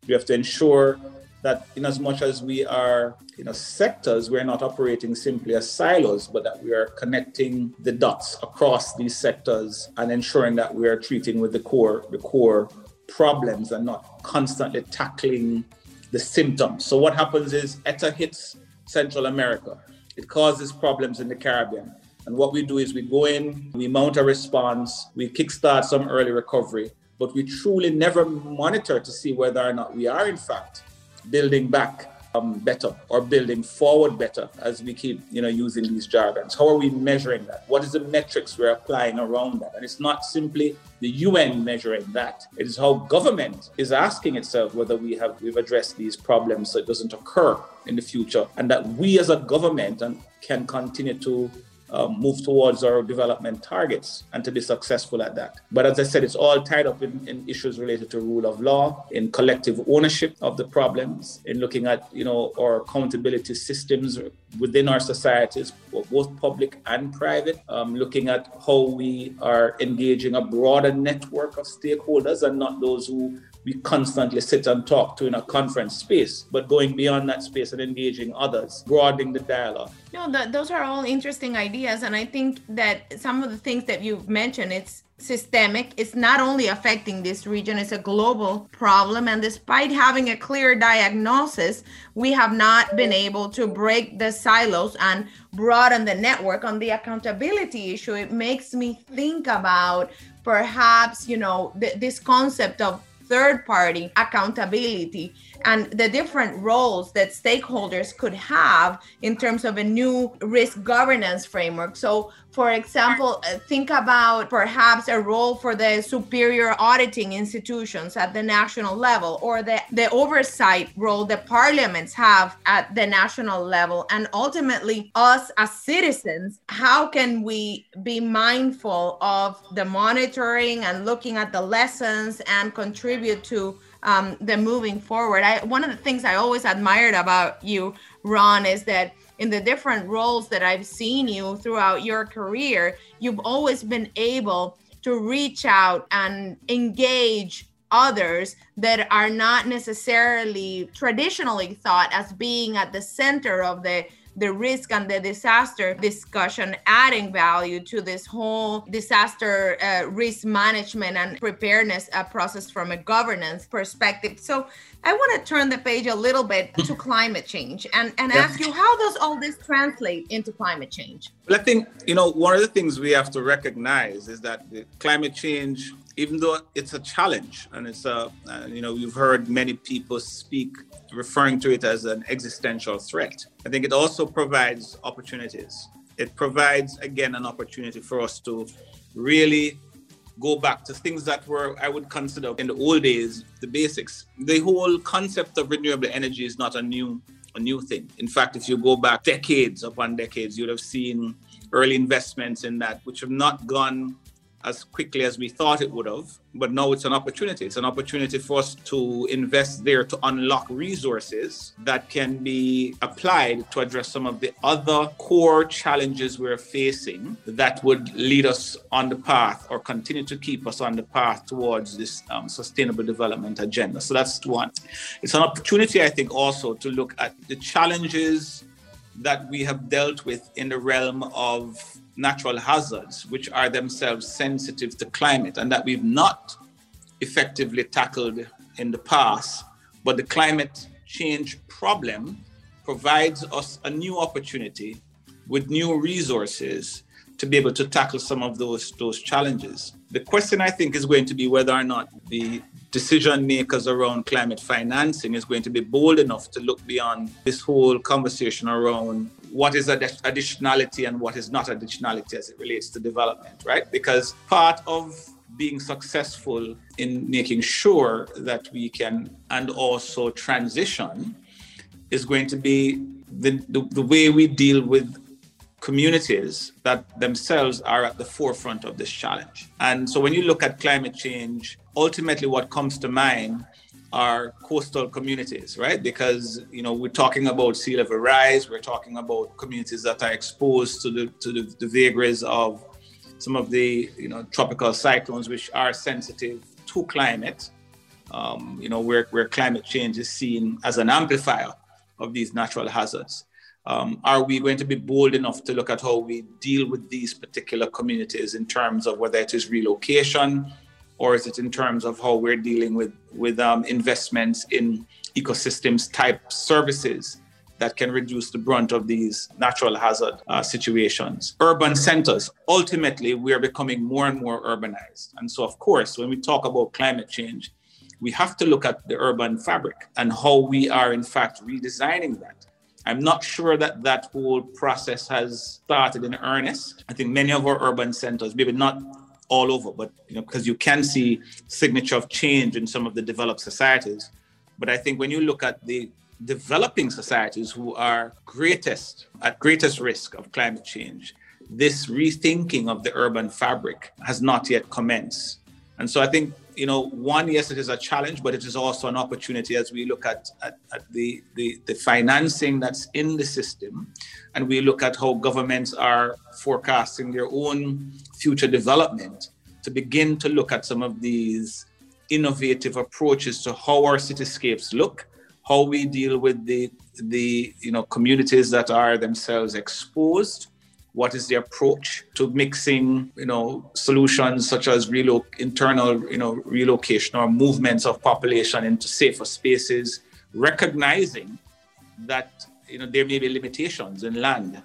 We 0.08 0.14
have 0.14 0.26
to 0.26 0.34
ensure 0.34 1.00
that 1.42 1.68
in 1.76 1.86
as 1.86 2.00
much 2.00 2.22
as 2.22 2.42
we 2.42 2.66
are 2.66 3.16
you 3.38 3.44
know 3.44 3.52
sectors 3.52 4.30
we're 4.30 4.44
not 4.44 4.62
operating 4.62 5.16
simply 5.16 5.56
as 5.56 5.70
silos 5.70 6.28
but 6.28 6.44
that 6.44 6.62
we 6.64 6.74
are 6.74 6.88
connecting 6.98 7.74
the 7.80 7.92
dots 7.92 8.38
across 8.44 8.96
these 8.96 9.16
sectors 9.16 9.90
and 9.98 10.12
ensuring 10.12 10.56
that 10.56 10.74
we 10.74 10.88
are 10.88 10.98
treating 10.98 11.40
with 11.40 11.54
the 11.54 11.60
core 11.60 12.06
the 12.12 12.18
core 12.18 12.70
problems 13.08 13.72
and 13.72 13.86
not 13.86 14.22
constantly 14.24 14.82
tackling 14.84 15.64
the 16.12 16.20
symptoms 16.20 16.86
so 16.86 16.98
what 16.98 17.16
happens 17.16 17.54
is 17.54 17.80
Eta 17.86 18.12
hits 18.12 18.58
central 18.86 19.28
america 19.28 19.78
it 20.18 20.28
causes 20.28 20.72
problems 20.72 21.20
in 21.20 21.30
the 21.30 21.36
caribbean 21.36 21.96
and 22.26 22.36
what 22.36 22.54
we 22.54 22.64
do 22.64 22.78
is 22.78 22.94
we 22.94 23.02
go 23.02 23.26
in, 23.26 23.72
we 23.74 23.88
mount 23.88 24.18
a 24.18 24.24
response, 24.24 25.08
we 25.16 25.30
kickstart 25.30 25.84
some 25.84 26.08
early 26.08 26.32
recovery, 26.32 26.92
but 27.18 27.34
we 27.34 27.44
truly 27.44 27.90
never 27.90 28.26
monitor 28.26 29.00
to 29.00 29.12
see 29.12 29.34
whether 29.34 29.62
or 29.62 29.74
not 29.74 29.96
we 29.96 30.08
are, 30.08 30.28
in 30.28 30.38
fact, 30.38 30.84
building 31.30 31.68
back 31.68 32.16
um, 32.36 32.60
better 32.60 32.96
or 33.10 33.22
building 33.22 33.64
forward 33.64 34.20
better 34.20 34.50
as 34.60 34.84
we 34.84 34.94
keep 34.94 35.22
you 35.32 35.42
know 35.42 35.48
using 35.48 35.84
these 35.84 36.06
jargons. 36.06 36.54
How 36.54 36.68
are 36.68 36.78
we 36.78 36.90
measuring 36.90 37.46
that? 37.46 37.64
What 37.68 37.84
is 37.84 37.94
the 37.94 38.02
metrics 38.02 38.58
we're 38.58 38.72
applying 38.72 39.20
around 39.20 39.60
that? 39.62 39.74
And 39.76 39.84
it's 39.84 40.00
not 40.00 40.24
simply 40.24 40.76
the 41.00 41.10
un 41.26 41.64
measuring 41.64 42.06
that. 42.14 42.46
It 42.58 42.68
is 42.68 42.78
how 42.78 42.94
government 42.94 43.72
is 43.78 43.92
asking 43.92 44.36
itself 44.36 44.76
whether 44.76 44.96
we 44.96 45.16
have 45.16 45.42
we've 45.42 45.58
addressed 45.58 45.98
these 45.98 46.16
problems 46.16 46.72
so 46.72 46.80
it 46.80 46.86
doesn't 46.86 47.14
occur 47.14 47.58
in 47.88 47.96
the 47.96 48.02
future 48.02 48.46
and 48.58 48.70
that 48.70 48.88
we 48.88 49.18
as 49.18 49.32
a 49.32 49.38
government 49.38 50.04
can 50.42 50.68
continue 50.68 51.16
to 51.16 51.50
um, 51.91 52.19
move 52.19 52.43
towards 52.43 52.84
our 52.84 53.01
development 53.01 53.63
targets 53.63 54.24
and 54.34 54.43
to 54.43 54.51
be 54.51 54.62
successful 54.62 55.22
at 55.22 55.36
that. 55.36 55.60
But 55.72 55.86
as 55.86 56.00
I 56.00 56.03
said, 56.03 56.24
it's 56.24 56.36
all 56.36 56.62
tied 56.62 56.88
up 56.88 57.01
in, 57.01 57.27
in, 57.27 57.48
issues 57.48 57.79
related 57.79 58.10
to 58.12 58.19
rule 58.19 58.46
of 58.46 58.60
law, 58.60 59.05
in 59.12 59.31
collective 59.31 59.79
ownership 59.88 60.36
of 60.41 60.58
the 60.58 60.65
problems, 60.65 61.41
in 61.46 61.60
looking 61.60 61.88
at 61.88 62.08
you 62.12 62.24
know 62.24 62.53
our 62.60 62.81
accountability 62.81 63.55
systems 63.55 64.19
within 64.60 64.88
our 64.88 65.00
societies, 65.00 65.72
both 65.91 66.36
public 66.39 66.79
and 66.86 67.13
private, 67.13 67.62
um, 67.69 67.96
looking 67.96 68.29
at 68.29 68.53
how 68.65 68.81
we 68.81 69.36
are 69.41 69.75
engaging 69.79 70.36
a 70.36 70.41
broader 70.41 70.93
network 70.93 71.58
of 71.58 71.65
stakeholders 71.65 72.43
and 72.43 72.58
not 72.58 72.79
those 72.81 73.08
who 73.08 73.39
we 73.66 73.74
constantly 73.74 74.42
sit 74.42 74.68
and 74.68 74.88
talk 74.88 75.18
to 75.18 75.28
in 75.28 75.36
a 75.36 75.42
conference 75.42 75.98
space, 75.98 76.46
but 76.51 76.68
going 76.68 76.96
beyond 76.96 77.30
that 77.30 77.44
space 77.44 77.74
and 77.74 77.82
engaging 77.82 78.34
others, 78.36 78.84
broadening 78.88 79.34
the 79.34 79.39
dialogue. 79.39 79.92
No, 80.13 80.32
the, 80.32 80.50
those 80.50 80.72
are 80.72 80.84
all 80.84 81.04
interesting 81.04 81.58
ideas, 81.58 82.04
and 82.04 82.16
I 82.16 82.25
think 82.25 82.62
that 82.70 83.20
some 83.20 83.44
of 83.44 83.51
the 83.51 83.58
things 83.58 83.84
that 83.86 84.01
you've 84.01 84.30
mentioned, 84.30 84.72
it's 84.72 85.04
systemic. 85.20 85.92
It's 85.98 86.16
not 86.16 86.39
only 86.39 86.68
affecting 86.68 87.22
this 87.22 87.46
region, 87.46 87.78
it's 87.78 87.92
a 87.92 87.98
global 87.98 88.68
problem. 88.72 89.28
And 89.28 89.42
despite 89.42 89.92
having 89.92 90.30
a 90.30 90.38
clear 90.38 90.75
diagnosis, 90.75 91.84
we 92.16 92.32
have 92.32 92.54
not 92.54 92.96
been 92.96 93.13
able 93.13 93.50
to 93.50 93.68
break 93.68 94.18
the 94.18 94.32
silos 94.32 94.96
and 95.00 95.28
broaden 95.54 96.06
the 96.06 96.16
network 96.16 96.63
on 96.63 96.80
the 96.80 96.92
accountability 96.92 97.94
issue. 97.94 98.16
It 98.16 98.32
makes 98.32 98.74
me 98.74 99.00
think 99.12 99.48
about 99.48 100.12
perhaps, 100.44 101.28
you 101.28 101.38
know, 101.38 101.74
th- 101.80 101.96
this 101.96 102.20
concept 102.20 102.82
of 102.82 103.04
third 103.29 103.65
party 103.65 104.12
accountability 104.17 105.33
and 105.63 105.86
the 105.91 106.09
different 106.09 106.62
roles 106.62 107.13
that 107.13 107.29
stakeholders 107.29 108.15
could 108.17 108.33
have 108.33 109.01
in 109.21 109.38
terms 109.38 109.63
of 109.63 109.77
a 109.77 109.83
new 109.83 110.31
risk 110.41 110.81
governance 110.83 111.45
framework. 111.45 111.95
So, 111.95 112.31
for 112.51 112.72
example, 112.72 113.44
uh, 113.46 113.60
think 113.60 113.91
about 113.91 114.50
perhaps 114.50 115.08
a 115.08 115.20
role 115.20 115.56
for 115.56 115.75
the 115.75 116.01
superior 116.01 116.75
auditing 116.79 117.34
institutions 117.34 118.18
at 118.18 118.34
the 118.34 118.41
national 118.41 118.96
level 118.96 119.39
or 119.41 119.62
the, 119.62 119.79
the 119.91 120.10
oversight 120.10 120.89
role 120.96 121.25
that 121.25 121.46
parliaments 121.46 122.13
have 122.13 122.58
at 122.65 122.94
the 122.96 123.06
national 123.06 123.63
level. 123.63 124.08
And 124.10 124.27
ultimately, 124.34 125.12
us 125.13 125.51
as 125.58 125.72
citizens, 125.72 126.60
how 126.70 127.08
can 127.08 127.44
we 127.44 127.88
be 128.01 128.20
mindful 128.20 129.20
of 129.22 129.62
the 129.75 129.86
monitoring 129.86 130.84
and 130.84 131.06
looking 131.06 131.38
at 131.38 131.53
the 131.53 131.62
lessons 131.62 132.41
and 132.48 132.74
contribute 132.74 133.44
to 133.46 133.79
um, 134.01 134.38
the 134.41 134.58
moving 134.58 135.00
forward? 135.00 135.44
I, 135.44 135.63
one 135.65 135.84
of 135.84 135.91
the 135.91 135.98
things 135.98 136.25
I 136.25 136.36
always 136.36 136.65
admired 136.65 137.13
about 137.13 137.63
you, 137.63 137.94
Ron, 138.24 138.65
is 138.65 138.84
that 138.86 139.13
in 139.39 139.50
the 139.50 139.60
different 139.60 140.08
roles 140.08 140.48
that 140.50 140.63
I've 140.63 140.86
seen 140.86 141.27
you 141.27 141.58
throughout 141.58 142.03
your 142.03 142.25
career, 142.25 142.98
you've 143.19 143.39
always 143.39 143.84
been 143.84 144.10
able 144.15 144.77
to 145.01 145.19
reach 145.19 145.65
out 145.65 146.08
and 146.12 146.58
engage 146.67 147.69
others 147.91 148.55
that 148.77 149.08
are 149.12 149.29
not 149.29 149.65
necessarily 149.67 150.89
traditionally 150.93 151.74
thought 151.74 152.10
as 152.13 152.31
being 152.34 152.77
at 152.77 152.93
the 152.93 153.01
center 153.01 153.63
of 153.63 153.81
the 153.81 154.05
the 154.36 154.51
risk 154.51 154.91
and 154.91 155.09
the 155.09 155.19
disaster 155.19 155.93
discussion 155.93 156.75
adding 156.86 157.31
value 157.31 157.79
to 157.79 158.01
this 158.01 158.25
whole 158.25 158.81
disaster 158.89 159.77
uh, 159.81 160.07
risk 160.09 160.45
management 160.45 161.17
and 161.17 161.39
preparedness 161.39 162.09
uh, 162.13 162.24
process 162.24 162.69
from 162.69 162.91
a 162.91 162.98
governance 162.98 163.65
perspective. 163.65 164.39
So 164.39 164.67
I 165.03 165.13
want 165.13 165.39
to 165.39 165.48
turn 165.48 165.69
the 165.69 165.77
page 165.77 166.07
a 166.07 166.15
little 166.15 166.43
bit 166.43 166.74
to 166.75 166.95
climate 166.95 167.45
change 167.45 167.88
and, 167.93 168.13
and 168.17 168.31
yeah. 168.33 168.39
ask 168.39 168.59
you 168.59 168.71
how 168.71 168.98
does 168.98 169.17
all 169.17 169.39
this 169.39 169.57
translate 169.57 170.27
into 170.29 170.51
climate 170.51 170.91
change? 170.91 171.31
Well, 171.48 171.59
I 171.59 171.63
think, 171.63 171.88
you 172.05 172.15
know, 172.15 172.31
one 172.31 172.53
of 172.53 172.62
the 172.62 172.67
things 172.67 173.00
we 173.00 173.12
have 173.12 173.31
to 173.31 173.41
recognize 173.41 174.27
is 174.27 174.41
that 174.41 174.65
climate 175.00 175.33
change 175.36 175.93
even 176.20 176.38
though 176.38 176.58
it's 176.76 176.94
a 176.94 177.00
challenge 177.00 177.70
and 177.72 177.88
it's 177.88 178.04
a, 178.04 178.30
uh, 178.50 178.66
you 178.68 178.82
know, 178.82 178.94
you've 178.94 179.14
heard 179.14 179.48
many 179.48 179.74
people 179.74 180.20
speak 180.20 180.76
referring 181.14 181.62
to 181.62 181.72
it 181.72 181.86
as 181.86 182.04
an 182.04 182.26
existential 182.28 183.00
threat. 183.00 183.46
I 183.66 183.70
think 183.70 183.86
it 183.86 183.94
also 183.94 184.26
provides 184.26 184.98
opportunities. 185.06 185.88
It 186.18 186.36
provides, 186.36 186.98
again, 186.98 187.36
an 187.36 187.46
opportunity 187.46 188.02
for 188.02 188.20
us 188.20 188.42
to 188.42 188.68
really 189.16 189.80
go 190.42 190.58
back 190.58 190.84
to 190.86 190.94
things 190.94 191.24
that 191.24 191.48
were, 191.48 191.78
I 191.82 191.88
would 191.88 192.10
consider 192.10 192.54
in 192.58 192.68
the 192.68 192.76
old 192.76 193.04
days, 193.04 193.46
the 193.62 193.68
basics. 193.68 194.26
The 194.40 194.60
whole 194.60 195.00
concept 195.00 195.58
of 195.58 195.72
renewable 195.72 196.10
energy 196.12 196.44
is 196.44 196.60
not 196.60 196.76
a 196.76 196.82
new, 196.82 197.22
a 197.56 197.60
new 197.62 197.80
thing. 197.80 198.12
In 198.18 198.28
fact, 198.28 198.58
if 198.58 198.68
you 198.68 198.78
go 198.78 198.98
back 198.98 199.24
decades 199.24 199.84
upon 199.86 200.18
decades, 200.18 200.58
you'd 200.58 200.68
have 200.68 200.82
seen 200.82 201.36
early 201.72 201.96
investments 201.96 202.66
in 202.66 202.78
that, 202.80 203.00
which 203.06 203.22
have 203.22 203.30
not 203.30 203.66
gone 203.68 204.18
as 204.63 204.84
quickly 204.84 205.24
as 205.24 205.38
we 205.38 205.50
thought 205.50 205.82
it 205.82 205.92
would 205.92 206.06
have. 206.06 206.38
But 206.54 206.72
now 206.72 206.92
it's 206.92 207.06
an 207.06 207.13
opportunity. 207.13 207.66
It's 207.66 207.78
an 207.78 207.86
opportunity 207.86 208.39
for 208.39 208.60
us 208.60 208.75
to 208.75 209.28
invest 209.30 209.84
there 209.84 210.04
to 210.04 210.20
unlock 210.24 210.68
resources 210.70 211.74
that 211.80 212.10
can 212.10 212.38
be 212.38 212.96
applied 213.01 213.72
to 213.72 213.82
address 213.82 214.10
some 214.10 214.25
of 214.25 214.39
the 214.39 214.51
other 214.63 215.08
core 215.18 215.63
challenges 215.66 216.39
we're 216.39 216.58
facing 216.58 217.38
that 217.46 217.84
would 217.84 218.13
lead 218.16 218.46
us 218.46 218.75
on 218.92 219.10
the 219.10 219.16
path 219.16 219.68
or 219.70 219.80
continue 219.80 220.24
to 220.24 220.38
keep 220.38 220.68
us 220.68 220.82
on 220.82 220.96
the 220.96 221.04
path 221.04 221.46
towards 221.46 221.98
this 221.98 222.24
um, 222.30 222.50
sustainable 222.50 223.04
development 223.04 223.60
agenda. 223.60 224.01
So 224.01 224.13
that's 224.13 224.46
one. 224.46 224.72
It's 225.22 225.36
an 225.36 225.44
opportunity, 225.44 226.01
I 226.01 226.10
think, 226.10 226.34
also 226.34 226.74
to 226.74 226.89
look 226.89 227.16
at 227.20 227.36
the 227.48 227.56
challenges 227.56 228.66
that 229.22 229.50
we 229.50 229.63
have 229.63 229.89
dealt 229.89 230.25
with 230.25 230.50
in 230.56 230.70
the 230.70 230.78
realm 230.78 231.24
of 231.36 231.99
natural 232.20 232.58
hazards, 232.58 233.26
which 233.28 233.50
are 233.52 233.70
themselves 233.70 234.28
sensitive 234.28 234.98
to 234.98 235.06
climate, 235.06 235.58
and 235.58 235.72
that 235.72 235.86
we've 235.86 236.04
not 236.04 236.56
effectively 237.22 237.84
tackled 237.84 238.46
in 238.78 238.92
the 238.92 238.98
past. 238.98 239.66
But 240.04 240.18
the 240.18 240.24
climate 240.24 240.88
change 241.06 241.58
problem 241.68 242.44
provides 242.84 243.44
us 243.46 243.80
a 243.86 243.90
new 243.90 244.20
opportunity 244.20 244.98
with 245.48 245.70
new 245.70 246.00
resources 246.00 247.04
to 247.38 247.46
be 247.46 247.56
able 247.56 247.72
to 247.72 247.88
tackle 247.88 248.20
some 248.20 248.44
of 248.44 248.58
those, 248.58 248.92
those 248.92 249.20
challenges. 249.20 249.94
The 250.12 250.20
question 250.20 250.60
I 250.60 250.70
think 250.70 250.96
is 250.96 251.06
going 251.06 251.26
to 251.26 251.34
be 251.34 251.48
whether 251.48 251.72
or 251.72 251.84
not 251.84 252.10
the 252.28 252.62
decision 252.92 253.48
makers 253.48 253.88
around 253.88 254.26
climate 254.26 254.60
financing 254.60 255.36
is 255.36 255.46
going 255.46 255.62
to 255.64 255.70
be 255.70 255.80
bold 255.80 256.20
enough 256.20 256.52
to 256.52 256.60
look 256.60 256.86
beyond 256.86 257.32
this 257.46 257.62
whole 257.62 257.98
conversation 258.00 258.68
around 258.68 259.32
what 259.51 259.75
is 259.75 259.88
additionality 259.88 261.07
and 261.07 261.20
what 261.20 261.35
is 261.35 261.51
not 261.51 261.68
additionality 261.68 262.33
as 262.35 262.50
it 262.50 262.59
relates 262.59 262.90
to 262.90 263.00
development, 263.00 263.64
right? 263.66 263.92
Because 263.92 264.33
part 264.48 264.81
of 264.88 265.14
being 265.57 265.79
successful 265.79 266.75
in 266.98 267.29
making 267.29 267.62
sure 267.62 268.27
that 268.38 268.70
we 268.72 268.90
can 268.90 269.35
and 269.50 269.70
also 269.70 270.29
transition 270.29 271.35
is 272.12 272.25
going 272.25 272.48
to 272.48 272.55
be 272.55 273.05
the, 273.31 273.51
the, 273.70 273.81
the 273.92 274.01
way 274.01 274.29
we 274.29 274.48
deal 274.48 274.81
with 274.81 275.16
communities 275.81 276.74
that 276.83 277.20
themselves 277.20 277.81
are 277.81 278.03
at 278.03 278.18
the 278.18 278.25
forefront 278.25 278.83
of 278.83 278.98
this 278.98 279.09
challenge. 279.09 279.70
And 279.79 280.09
so 280.09 280.20
when 280.20 280.33
you 280.33 280.44
look 280.44 280.62
at 280.62 280.79
climate 280.79 281.16
change, 281.16 281.79
ultimately 281.96 282.48
what 282.48 282.70
comes 282.70 282.98
to 283.00 283.07
mind 283.07 283.66
are 284.11 284.53
coastal 284.63 285.07
communities, 285.07 285.77
right? 285.77 286.01
Because 286.01 286.61
you 286.72 286.81
know 286.81 286.93
we're 286.93 287.09
talking 287.09 287.48
about 287.48 287.77
sea 287.77 287.95
level 287.98 288.17
rise, 288.17 288.69
we're 288.69 288.79
talking 288.79 289.17
about 289.17 289.57
communities 289.57 290.03
that 290.03 290.24
are 290.24 290.31
exposed 290.31 291.01
to 291.03 291.11
the 291.11 291.27
to 291.39 291.51
the, 291.51 291.75
the 291.79 291.87
vagaries 291.87 292.43
of 292.43 292.83
some 293.37 293.55
of 293.55 293.69
the 293.69 294.09
you 294.17 294.27
know 294.27 294.43
tropical 294.51 294.93
cyclones, 294.93 295.48
which 295.48 295.69
are 295.74 295.93
sensitive 295.93 296.63
to 296.87 297.03
climate. 297.05 297.69
Um, 298.31 298.79
you 298.81 298.89
know 298.89 299.00
where 299.00 299.27
where 299.31 299.48
climate 299.48 299.85
change 299.85 300.17
is 300.17 300.29
seen 300.29 300.79
as 300.83 300.98
an 300.98 301.09
amplifier 301.09 301.74
of 302.19 302.33
these 302.33 302.53
natural 302.53 302.87
hazards. 302.87 303.45
Um, 303.85 304.19
are 304.24 304.43
we 304.43 304.59
going 304.59 304.77
to 304.77 304.85
be 304.85 304.95
bold 304.95 305.33
enough 305.33 305.63
to 305.63 305.74
look 305.74 305.89
at 305.89 306.01
how 306.01 306.17
we 306.17 306.43
deal 306.59 306.87
with 306.89 307.09
these 307.09 307.33
particular 307.33 307.87
communities 307.87 308.53
in 308.53 308.65
terms 308.65 309.07
of 309.07 309.17
whether 309.17 309.39
it 309.39 309.53
is 309.53 309.69
relocation, 309.69 310.72
or 311.20 311.36
is 311.36 311.46
it 311.46 311.60
in 311.60 311.70
terms 311.70 312.05
of 312.05 312.20
how 312.20 312.36
we're 312.36 312.58
dealing 312.58 312.96
with 312.96 313.14
with 313.32 313.60
um, 313.60 313.84
investments 313.86 314.66
in 314.72 315.05
ecosystems 315.36 316.12
type 316.12 316.51
services 316.51 317.42
that 317.77 317.96
can 317.96 318.12
reduce 318.12 318.51
the 318.51 318.58
brunt 318.58 318.92
of 318.92 319.08
these 319.08 319.50
natural 319.58 319.96
hazard 319.96 320.36
uh, 320.48 320.62
situations. 320.62 321.55
Urban 321.62 321.96
centers, 321.96 322.50
ultimately, 322.68 323.34
we 323.34 323.53
are 323.53 323.60
becoming 323.60 324.03
more 324.03 324.27
and 324.27 324.40
more 324.42 324.62
urbanized. 324.64 325.29
And 325.38 325.50
so, 325.50 325.64
of 325.64 325.79
course, 325.79 326.18
when 326.18 326.29
we 326.29 326.36
talk 326.36 326.66
about 326.66 326.92
climate 326.94 327.29
change, 327.29 327.72
we 328.20 328.32
have 328.32 328.58
to 328.58 328.66
look 328.66 328.84
at 328.84 329.08
the 329.08 329.16
urban 329.18 329.58
fabric 329.58 329.96
and 330.18 330.32
how 330.32 330.58
we 330.58 330.90
are, 330.90 331.14
in 331.14 331.24
fact, 331.24 331.66
redesigning 331.66 332.40
that. 332.42 332.66
I'm 333.05 333.20
not 333.20 333.44
sure 333.44 333.77
that 333.77 334.03
that 334.03 334.25
whole 334.34 334.62
process 334.62 335.27
has 335.29 335.79
started 335.86 336.25
in 336.25 336.36
earnest. 336.36 337.05
I 337.08 337.14
think 337.14 337.29
many 337.29 337.53
of 337.53 337.66
our 337.66 337.82
urban 337.82 338.12
centers, 338.12 338.55
maybe 338.55 338.74
not 338.74 339.01
all 339.50 339.72
over, 339.72 339.92
but 339.92 340.12
you 340.27 340.35
know, 340.35 340.42
because 340.42 340.66
you 340.66 340.75
can 340.75 341.03
see 341.03 341.42
signature 341.68 342.16
of 342.16 342.29
change 342.29 342.75
in 342.75 342.88
some 342.88 343.05
of 343.05 343.14
the 343.16 343.22
developed 343.22 343.59
societies. 343.59 344.29
But 344.77 344.90
I 344.90 344.98
think 344.98 345.20
when 345.20 345.29
you 345.29 345.42
look 345.42 345.64
at 345.64 345.85
the 345.85 346.09
developing 346.46 347.09
societies 347.09 347.72
who 347.72 347.94
are 347.96 348.33
greatest 348.46 349.27
at 349.42 349.59
greatest 349.59 350.00
risk 350.00 350.35
of 350.35 350.51
climate 350.51 350.85
change, 350.85 351.35
this 351.70 352.05
rethinking 352.07 352.90
of 352.90 353.03
the 353.03 353.12
urban 353.14 353.50
fabric 353.50 354.14
has 354.25 354.42
not 354.42 354.70
yet 354.70 354.90
commenced. 354.90 355.59
And 355.98 356.09
so 356.09 356.22
I 356.22 356.27
think, 356.27 356.53
you 356.79 356.85
know, 356.85 357.09
one, 357.09 357.51
yes, 357.51 357.72
it 357.72 357.77
is 357.77 357.89
a 357.89 357.98
challenge, 357.98 358.42
but 358.42 358.55
it 358.55 358.63
is 358.63 358.75
also 358.77 359.09
an 359.09 359.18
opportunity 359.18 359.75
as 359.75 359.92
we 359.92 360.05
look 360.05 360.25
at, 360.25 360.50
at, 360.61 360.77
at 360.94 361.03
the, 361.11 361.44
the, 361.55 361.77
the 361.85 361.94
financing 361.94 362.79
that's 362.79 363.09
in 363.13 363.35
the 363.35 363.44
system 363.44 364.13
and 364.55 364.65
we 364.65 364.79
look 364.79 365.03
at 365.03 365.18
how 365.18 365.33
governments 365.33 365.94
are 365.94 366.37
forecasting 366.63 367.31
their 367.31 367.48
own 367.51 368.13
future 368.37 368.68
development 368.68 369.50
to 369.83 369.92
begin 369.92 370.37
to 370.37 370.48
look 370.48 370.72
at 370.72 370.85
some 370.85 371.03
of 371.03 371.20
these 371.20 371.85
innovative 372.29 372.96
approaches 372.96 373.61
to 373.63 373.74
how 373.74 374.05
our 374.05 374.15
cityscapes 374.15 374.94
look, 374.94 375.27
how 375.68 375.81
we 375.81 376.05
deal 376.05 376.37
with 376.37 376.65
the 376.65 376.89
the 377.24 377.74
you 377.81 377.92
know 377.92 378.03
communities 378.03 378.72
that 378.72 378.89
are 378.89 379.18
themselves 379.18 379.75
exposed. 379.75 380.68
What 381.20 381.36
is 381.36 381.48
the 381.48 381.55
approach 381.55 382.24
to 382.36 382.50
mixing 382.62 383.29
you 383.36 383.46
know 383.51 383.66
solutions 383.94 384.70
such 384.74 384.88
as 384.88 385.10
relo- 385.10 385.44
internal 385.68 386.12
you 386.34 386.38
know 386.38 386.53
relocation 386.77 387.38
or 387.38 387.46
movements 387.51 388.05
of 388.05 388.22
population 388.22 388.86
into 388.86 389.10
safer 389.10 389.44
spaces, 389.44 390.22
recognizing 390.53 391.60
that 392.32 392.50
you 392.88 393.00
know 393.00 393.05
there 393.05 393.25
may 393.25 393.38
be 393.38 393.50
limitations 393.50 394.24
in 394.24 394.34
land 394.48 394.82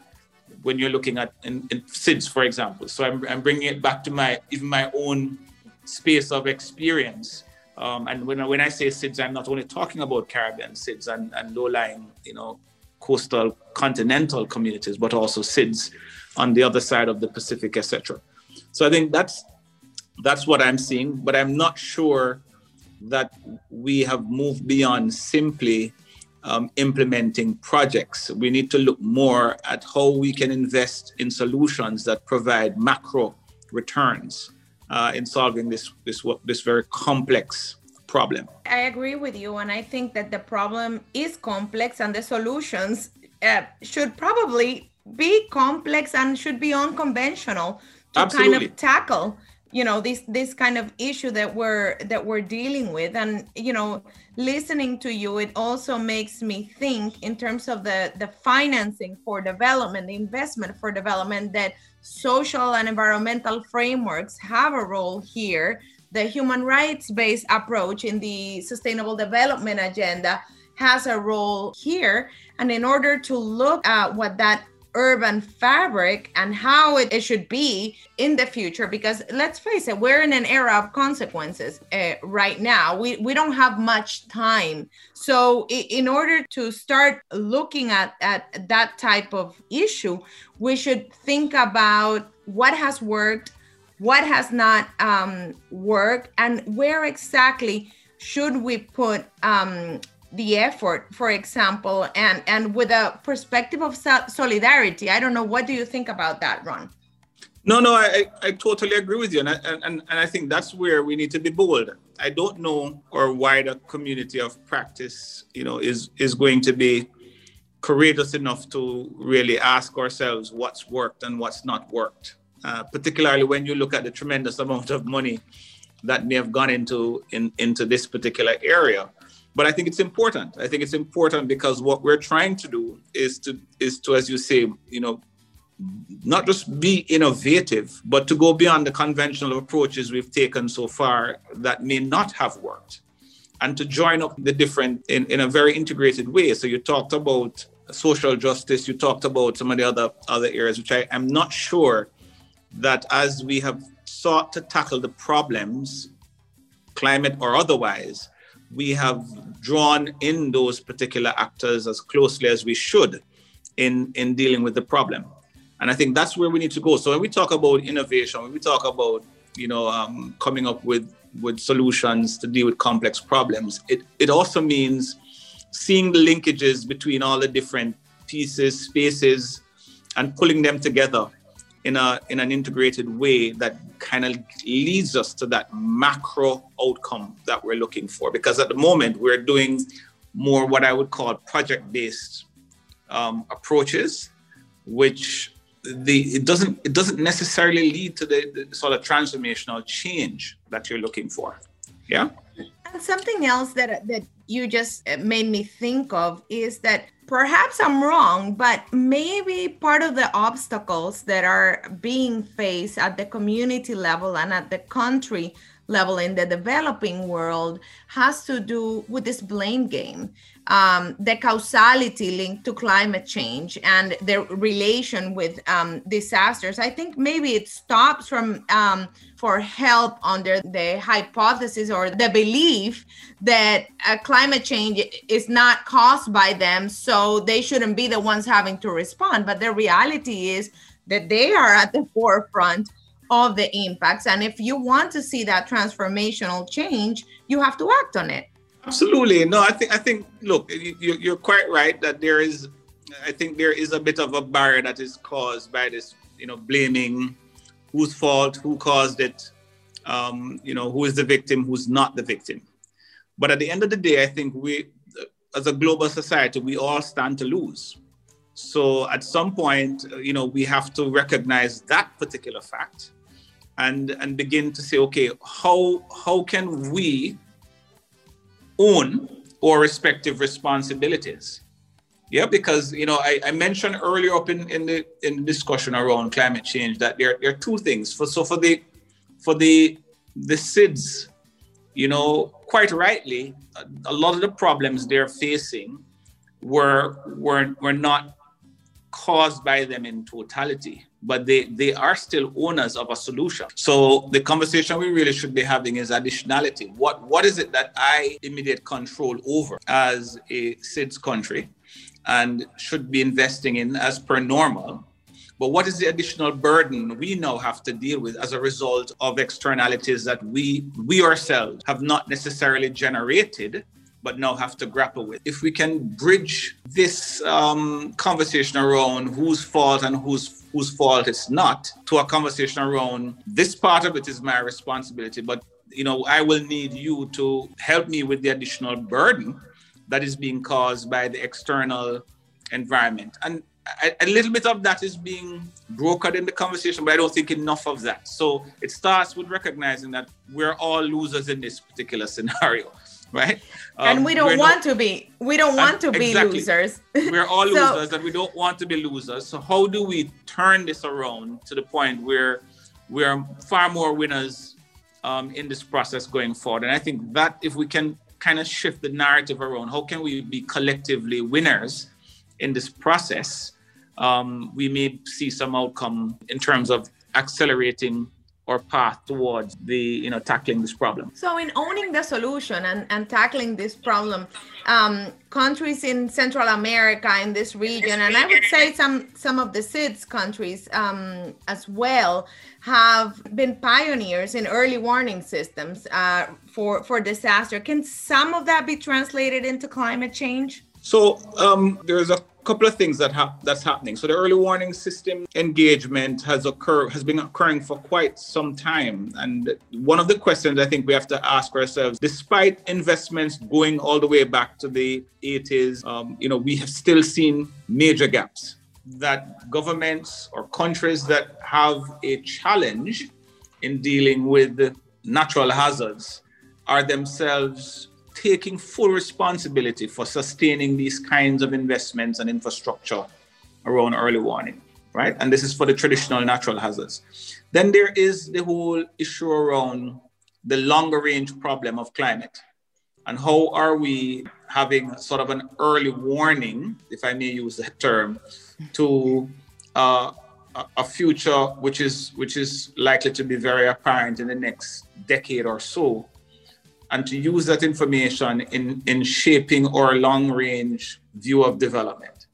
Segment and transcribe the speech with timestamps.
[0.63, 2.89] when you're looking at in, in SIDS, for example.
[2.89, 5.39] So I'm, I'm bringing it back to my even my own
[5.85, 7.45] space of experience.
[7.79, 11.33] Um, and when, when I say SIDS, I'm not only talking about Caribbean SIDS and,
[11.37, 12.59] and low-lying, you know,
[12.99, 15.93] coastal continental communities, but also SIDS
[16.37, 18.21] on the other side of the Pacific, etc.
[18.73, 19.45] So I think that's
[20.23, 22.41] that's what I'm seeing, but I'm not sure
[23.03, 23.33] that
[23.71, 25.93] we have moved beyond simply
[26.45, 28.31] um, implementing projects.
[28.31, 33.35] We need to look more at how we can invest in solutions that provide macro
[33.73, 34.53] returns
[34.91, 38.49] uh, in solving this this this very complex problem.
[38.67, 43.11] I agree with you, and I think that the problem is complex, and the solutions
[43.43, 47.81] uh, should probably be complex and should be unconventional
[48.15, 48.53] to Absolutely.
[48.53, 49.39] kind of tackle
[49.75, 53.17] you know this this kind of issue that we're that we're dealing with.
[53.17, 54.05] And you know
[54.37, 59.41] listening to you it also makes me think in terms of the the financing for
[59.41, 65.81] development the investment for development that social and environmental frameworks have a role here.
[66.13, 70.41] The human rights based approach in the sustainable development agenda
[70.77, 72.31] has a role here.
[72.61, 77.49] And in order to look at what that urban fabric and how it, it, should
[77.49, 82.15] be in the future because let's face it we're in an era of consequences uh,
[82.23, 82.97] right now.
[82.97, 84.89] We, we don't have much time.
[85.15, 90.19] So in order to start looking at, at that type of issue
[90.59, 93.53] we should think about what has worked
[93.99, 100.01] what has not um, worked and where exactly should we put um,
[100.37, 105.11] the effort for example and and with a perspective of solidarity.
[105.11, 106.91] I don't know what do you think about that ron?
[107.65, 110.75] No no i i totally agree with you and I, and, and i think that's
[110.75, 111.91] where we need to be bold.
[112.19, 116.73] I don't know or why the community of practice you know is is going to
[116.73, 117.09] be
[117.81, 122.37] courageous enough to really ask ourselves what's worked and what's not worked.
[122.65, 125.39] Uh, particularly when you look at the tremendous amount of money
[126.03, 129.11] that may have gone into in, into this particular area
[129.55, 130.57] but I think it's important.
[130.59, 134.29] I think it's important because what we're trying to do is to is to, as
[134.29, 135.21] you say, you know,
[136.25, 141.39] not just be innovative, but to go beyond the conventional approaches we've taken so far
[141.55, 143.03] that may not have worked,
[143.61, 146.55] and to join up the different in, in a very integrated way.
[146.55, 150.79] So you talked about social justice, you talked about some of the other other areas,
[150.79, 152.09] which I am not sure
[152.79, 156.09] that as we have sought to tackle the problems,
[156.95, 158.31] climate or otherwise,
[158.75, 159.25] we have
[159.61, 163.23] drawn in those particular actors as closely as we should
[163.77, 165.25] in, in dealing with the problem.
[165.81, 166.97] And I think that's where we need to go.
[166.97, 169.25] So when we talk about innovation, when we talk about
[169.57, 174.31] you know um, coming up with with solutions to deal with complex problems, it, it
[174.31, 175.17] also means
[175.73, 177.97] seeing the linkages between all the different
[178.29, 179.63] pieces, spaces,
[180.17, 181.27] and pulling them together
[181.85, 187.37] in a in an integrated way that kind of leads us to that macro outcome
[187.47, 188.31] that we're looking for.
[188.31, 189.81] Because at the moment we're doing
[190.33, 192.47] more what I would call project-based
[193.11, 194.31] um, approaches,
[194.87, 200.59] which the it doesn't it doesn't necessarily lead to the, the sort of transformational change
[200.71, 201.61] that you're looking for.
[202.09, 202.31] Yeah.
[202.93, 207.81] And something else that that you just eh, made me think of is that perhaps
[207.81, 213.95] I'm wrong, but maybe part of the obstacles that are being faced at the community
[213.95, 215.55] level and at the country
[215.87, 220.33] level in the developing world has to do with this blame game
[220.69, 226.79] um, the causality linked to climate change and the relation with um, disasters.
[226.79, 233.05] I think maybe it stops from um, for help under the hypothesis or the belief
[233.43, 238.47] that uh, climate change is not caused by them, so they shouldn't be the ones
[238.47, 239.45] having to respond.
[239.45, 240.71] But the reality is
[241.09, 242.89] that they are at the forefront
[243.31, 244.27] of the impacts.
[244.27, 248.49] And if you want to see that transformational change, you have to act on it.
[248.87, 249.45] Absolutely.
[249.45, 252.69] No, I think I think look, you, you're quite right that there is.
[253.25, 256.47] I think there is a bit of a barrier that is caused by this, you
[256.47, 257.37] know, blaming
[257.93, 259.51] whose fault, who caused it,
[260.05, 262.61] um, you know, who is the victim, who's not the victim.
[263.39, 264.89] But at the end of the day, I think we,
[265.55, 267.97] as a global society, we all stand to lose.
[268.55, 273.13] So at some point, you know, we have to recognize that particular fact
[273.79, 277.39] and and begin to say, okay, how how can we
[278.79, 279.29] own
[279.65, 281.61] our respective responsibilities.
[282.31, 285.95] Yeah, because you know I, I mentioned earlier up in, in the in the discussion
[285.95, 288.13] around climate change that there, there are two things.
[288.13, 288.83] For so for the
[289.39, 289.99] for the
[290.35, 291.29] the SIDS,
[291.95, 296.03] you know, quite rightly, a, a lot of the problems they're facing
[296.63, 298.37] were were were not
[299.11, 303.67] caused by them in totality, but they, they are still owners of a solution.
[303.75, 306.95] So the conversation we really should be having is additionality.
[306.97, 311.69] What what is it that I immediate control over as a SIDS country
[312.27, 315.05] and should be investing in as per normal?
[315.59, 319.13] But what is the additional burden we now have to deal with as a result
[319.21, 323.85] of externalities that we we ourselves have not necessarily generated,
[324.23, 325.41] but now have to grapple with?
[325.45, 331.49] If we can bridge this um, conversation around whose fault and whose whose fault it's
[331.49, 336.25] not to a conversation around this part of it is my responsibility, but you know
[336.25, 339.59] I will need you to help me with the additional burden
[340.09, 342.23] that is being caused by the external
[342.73, 343.39] environment.
[343.45, 343.63] And
[344.03, 347.33] a, a, little bit of that is being brokered in the conversation, but I don't
[347.33, 348.27] think enough of that.
[348.27, 352.93] So it starts with recognizing that we're all losers in this particular scenario,
[353.35, 353.61] right?
[353.99, 355.31] Um, and we don't want not, to be.
[355.39, 356.59] We don't want to be exactly.
[356.59, 357.01] losers.
[357.15, 359.47] we're all so, losers, and we don't want to be losers.
[359.47, 362.63] So how do we turn this around to the point where
[363.11, 364.77] we are far more winners
[365.23, 366.85] um, in this process going forward?
[366.85, 370.23] And I think that if we can kind of shift the narrative around, how can
[370.23, 372.09] we be collectively winners?
[372.61, 373.73] in this process
[374.19, 378.31] um, we may see some outcome in terms of accelerating
[378.67, 381.31] our path towards the you know tackling this problem?
[381.35, 384.47] So in owning the solution and, and tackling this problem
[384.87, 389.73] um, countries in central america in this region and i would say some some of
[389.73, 392.49] the sids countries um, as well
[392.85, 397.81] have been pioneers in early warning systems uh, for for disaster.
[397.81, 400.85] Can some of that be translated into climate change?
[401.01, 404.17] So um, there's a couple of things that ha- that's happening.
[404.17, 409.33] So the early warning system engagement has occurred has been occurring for quite some time,
[409.37, 413.99] and one of the questions I think we have to ask ourselves, despite investments going
[413.99, 418.27] all the way back to the 80s, um, you know, we have still seen major
[418.27, 423.29] gaps that governments or countries that have a challenge
[423.83, 426.43] in dealing with natural hazards
[426.87, 433.25] are themselves taking full responsibility for sustaining these kinds of investments and infrastructure
[433.87, 434.81] around early warning,
[435.13, 435.37] right?
[435.41, 437.23] And this is for the traditional natural hazards.
[437.73, 440.21] Then there is the whole issue around
[440.65, 442.59] the longer range problem of climate.
[443.27, 447.99] And how are we having sort of an early warning, if I may use that
[447.99, 448.41] term,
[448.95, 449.49] to
[449.95, 450.33] uh,
[450.97, 455.67] a future which is which is likely to be very apparent in the next decade
[455.67, 456.29] or so
[457.11, 462.47] and to use that information in, in shaping our long range view of development.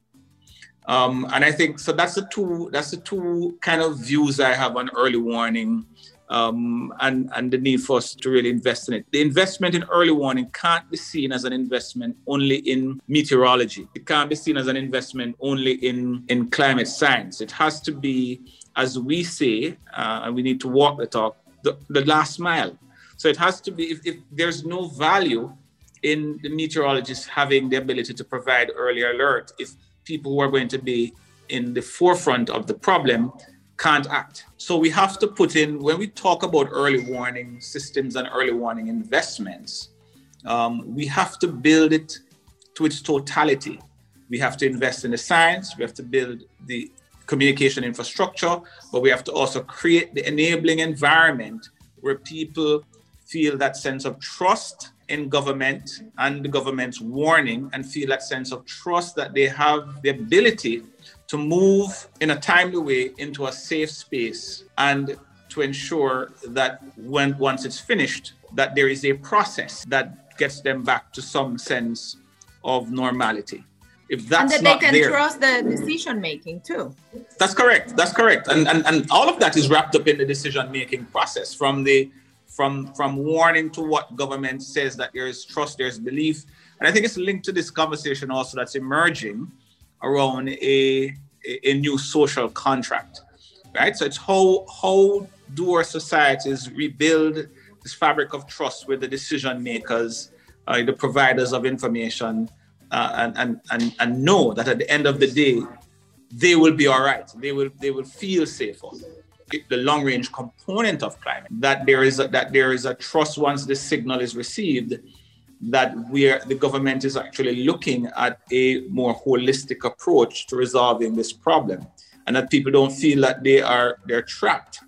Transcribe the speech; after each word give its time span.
Um, 0.86 1.26
and 1.32 1.44
I 1.44 1.52
think 1.52 1.78
so 1.78 1.92
that's 1.92 2.14
the 2.14 2.26
two 2.32 2.68
that's 2.72 2.90
the 2.90 2.96
two 2.96 3.56
kind 3.60 3.80
of 3.80 3.98
views 3.98 4.40
I 4.40 4.54
have 4.54 4.76
on 4.76 4.90
early 4.96 5.18
warning 5.18 5.86
um, 6.30 6.94
and, 7.00 7.30
and 7.34 7.50
the 7.50 7.58
need 7.58 7.82
for 7.82 7.98
us 7.98 8.14
to 8.14 8.30
really 8.30 8.50
invest 8.50 8.88
in 8.88 8.94
it. 8.94 9.06
The 9.10 9.20
investment 9.20 9.74
in 9.74 9.82
early 9.84 10.12
warning 10.12 10.48
can't 10.52 10.88
be 10.88 10.96
seen 10.96 11.32
as 11.32 11.44
an 11.44 11.52
investment 11.52 12.16
only 12.26 12.56
in 12.58 13.00
meteorology. 13.08 13.88
It 13.94 14.06
can't 14.06 14.30
be 14.30 14.36
seen 14.36 14.56
as 14.56 14.68
an 14.68 14.76
investment 14.76 15.36
only 15.40 15.72
in, 15.72 16.24
in 16.28 16.48
climate 16.48 16.88
science. 16.88 17.40
It 17.40 17.50
has 17.50 17.80
to 17.82 17.92
be, 17.92 18.40
as 18.76 18.98
we 18.98 19.24
say, 19.24 19.76
uh, 19.92 20.22
and 20.24 20.34
we 20.34 20.42
need 20.42 20.60
to 20.60 20.68
walk 20.68 20.98
the 20.98 21.06
talk, 21.06 21.36
the, 21.64 21.76
the 21.88 22.04
last 22.04 22.38
mile. 22.38 22.78
So 23.20 23.28
it 23.28 23.36
has 23.36 23.60
to 23.60 23.70
be, 23.70 23.90
if, 23.90 24.00
if 24.06 24.16
there's 24.32 24.64
no 24.64 24.86
value 24.86 25.54
in 26.02 26.40
the 26.42 26.48
meteorologists 26.48 27.26
having 27.26 27.68
the 27.68 27.76
ability 27.76 28.14
to 28.14 28.24
provide 28.24 28.72
early 28.74 29.02
alert, 29.02 29.52
if 29.58 29.72
people 30.04 30.32
who 30.32 30.40
are 30.40 30.48
going 30.48 30.68
to 30.68 30.78
be 30.78 31.12
in 31.50 31.74
the 31.74 31.82
forefront 31.82 32.48
of 32.48 32.66
the 32.66 32.72
problem 32.72 33.30
can't 33.76 34.06
act. 34.08 34.46
So 34.56 34.78
we 34.78 34.88
have 34.88 35.18
to 35.18 35.26
put 35.26 35.54
in, 35.54 35.80
when 35.80 35.98
we 35.98 36.06
talk 36.06 36.44
about 36.44 36.68
early 36.72 37.04
warning 37.12 37.60
systems 37.60 38.16
and 38.16 38.26
early 38.32 38.54
warning 38.54 38.88
investments, 38.88 39.90
um, 40.46 40.82
we 40.86 41.04
have 41.04 41.38
to 41.40 41.46
build 41.46 41.92
it 41.92 42.18
to 42.76 42.86
its 42.86 43.02
totality. 43.02 43.78
We 44.30 44.38
have 44.38 44.56
to 44.56 44.66
invest 44.66 45.04
in 45.04 45.10
the 45.10 45.18
science, 45.18 45.76
we 45.76 45.82
have 45.82 45.92
to 46.00 46.02
build 46.02 46.44
the 46.64 46.90
communication 47.26 47.84
infrastructure, 47.84 48.62
but 48.90 49.02
we 49.02 49.10
have 49.10 49.24
to 49.24 49.32
also 49.32 49.62
create 49.62 50.14
the 50.14 50.26
enabling 50.26 50.78
environment 50.78 51.68
where 52.00 52.16
people 52.16 52.82
feel 53.30 53.56
that 53.56 53.76
sense 53.76 54.04
of 54.04 54.18
trust 54.18 54.90
in 55.08 55.28
government 55.28 56.02
and 56.18 56.44
the 56.44 56.48
government's 56.48 57.00
warning 57.00 57.70
and 57.72 57.86
feel 57.86 58.08
that 58.08 58.22
sense 58.22 58.52
of 58.52 58.64
trust 58.66 59.14
that 59.14 59.32
they 59.34 59.46
have 59.46 60.02
the 60.02 60.10
ability 60.10 60.82
to 61.28 61.38
move 61.38 62.08
in 62.20 62.30
a 62.30 62.36
timely 62.36 62.78
way 62.78 63.10
into 63.18 63.46
a 63.46 63.52
safe 63.52 63.90
space 63.90 64.64
and 64.78 65.16
to 65.48 65.62
ensure 65.62 66.32
that 66.48 66.82
when 66.96 67.36
once 67.38 67.64
it's 67.64 67.78
finished 67.78 68.32
that 68.54 68.74
there 68.74 68.88
is 68.88 69.04
a 69.04 69.12
process 69.14 69.84
that 69.86 70.36
gets 70.36 70.60
them 70.60 70.82
back 70.82 71.12
to 71.12 71.22
some 71.22 71.56
sense 71.58 72.16
of 72.64 72.90
normality. 72.90 73.64
If 74.08 74.28
that's 74.28 74.54
and 74.54 74.66
that 74.66 74.80
they 74.80 74.86
can 74.86 74.94
there, 74.94 75.10
trust 75.10 75.40
the 75.40 75.62
decision 75.62 76.20
making 76.20 76.62
too. 76.62 76.92
That's 77.38 77.54
correct. 77.54 77.96
That's 77.96 78.12
correct. 78.12 78.48
And, 78.48 78.66
and 78.66 78.84
and 78.84 79.08
all 79.10 79.28
of 79.28 79.38
that 79.38 79.56
is 79.56 79.70
wrapped 79.70 79.94
up 79.94 80.08
in 80.08 80.18
the 80.18 80.24
decision 80.24 80.72
making 80.72 81.04
process 81.06 81.54
from 81.54 81.84
the 81.84 82.10
from 82.50 82.92
from 82.94 83.16
warning 83.16 83.70
to 83.70 83.80
what 83.80 84.14
government 84.16 84.62
says 84.62 84.96
that 84.96 85.10
there 85.14 85.26
is 85.26 85.44
trust, 85.44 85.78
there's 85.78 85.98
belief. 85.98 86.44
And 86.78 86.88
I 86.88 86.92
think 86.92 87.04
it's 87.04 87.16
linked 87.16 87.44
to 87.46 87.52
this 87.52 87.70
conversation 87.70 88.30
also 88.30 88.56
that's 88.56 88.74
emerging 88.74 89.50
around 90.02 90.48
a, 90.48 91.14
a, 91.64 91.74
new 91.74 91.98
social 91.98 92.48
contract. 92.48 93.20
Right? 93.74 93.96
So 93.96 94.04
it's 94.04 94.16
how 94.16 94.66
how 94.82 95.28
do 95.54 95.74
our 95.74 95.84
societies 95.84 96.70
rebuild 96.72 97.46
this 97.82 97.94
fabric 97.94 98.34
of 98.34 98.46
trust 98.46 98.88
with 98.88 99.00
the 99.00 99.08
decision 99.08 99.62
makers, 99.62 100.32
uh, 100.66 100.82
the 100.82 100.92
providers 100.92 101.52
of 101.52 101.64
information, 101.64 102.48
uh, 102.90 103.12
and, 103.14 103.38
and, 103.38 103.60
and, 103.70 103.94
and 104.00 104.24
know 104.24 104.52
that 104.52 104.68
at 104.68 104.78
the 104.78 104.90
end 104.90 105.06
of 105.06 105.20
the 105.20 105.30
day, 105.30 105.62
they 106.32 106.56
will 106.56 106.74
be 106.74 106.86
all 106.86 107.02
right. 107.02 107.30
They 107.36 107.52
will 107.52 107.70
they 107.80 107.90
will 107.90 108.04
feel 108.04 108.46
safer 108.46 108.88
the 109.68 109.76
long 109.76 110.04
range 110.04 110.32
component 110.32 111.02
of 111.02 111.20
climate 111.20 111.50
that 111.50 111.86
there 111.86 112.02
is 112.02 112.20
a, 112.20 112.28
that 112.28 112.52
there 112.52 112.72
is 112.72 112.86
a 112.86 112.94
trust 112.94 113.38
once 113.38 113.66
the 113.66 113.74
signal 113.76 114.20
is 114.20 114.36
received 114.36 114.98
that 115.60 115.94
where 116.08 116.40
the 116.46 116.54
government 116.54 117.04
is 117.04 117.16
actually 117.16 117.64
looking 117.64 118.06
at 118.16 118.40
a 118.50 118.80
more 118.88 119.14
holistic 119.14 119.84
approach 119.84 120.46
to 120.46 120.56
resolving 120.56 121.14
this 121.14 121.32
problem 121.32 121.86
and 122.26 122.36
that 122.36 122.50
people 122.50 122.72
don't 122.72 122.92
feel 122.92 123.20
that 123.20 123.42
they 123.42 123.60
are 123.60 123.98
they're 124.06 124.22
trapped 124.22 124.80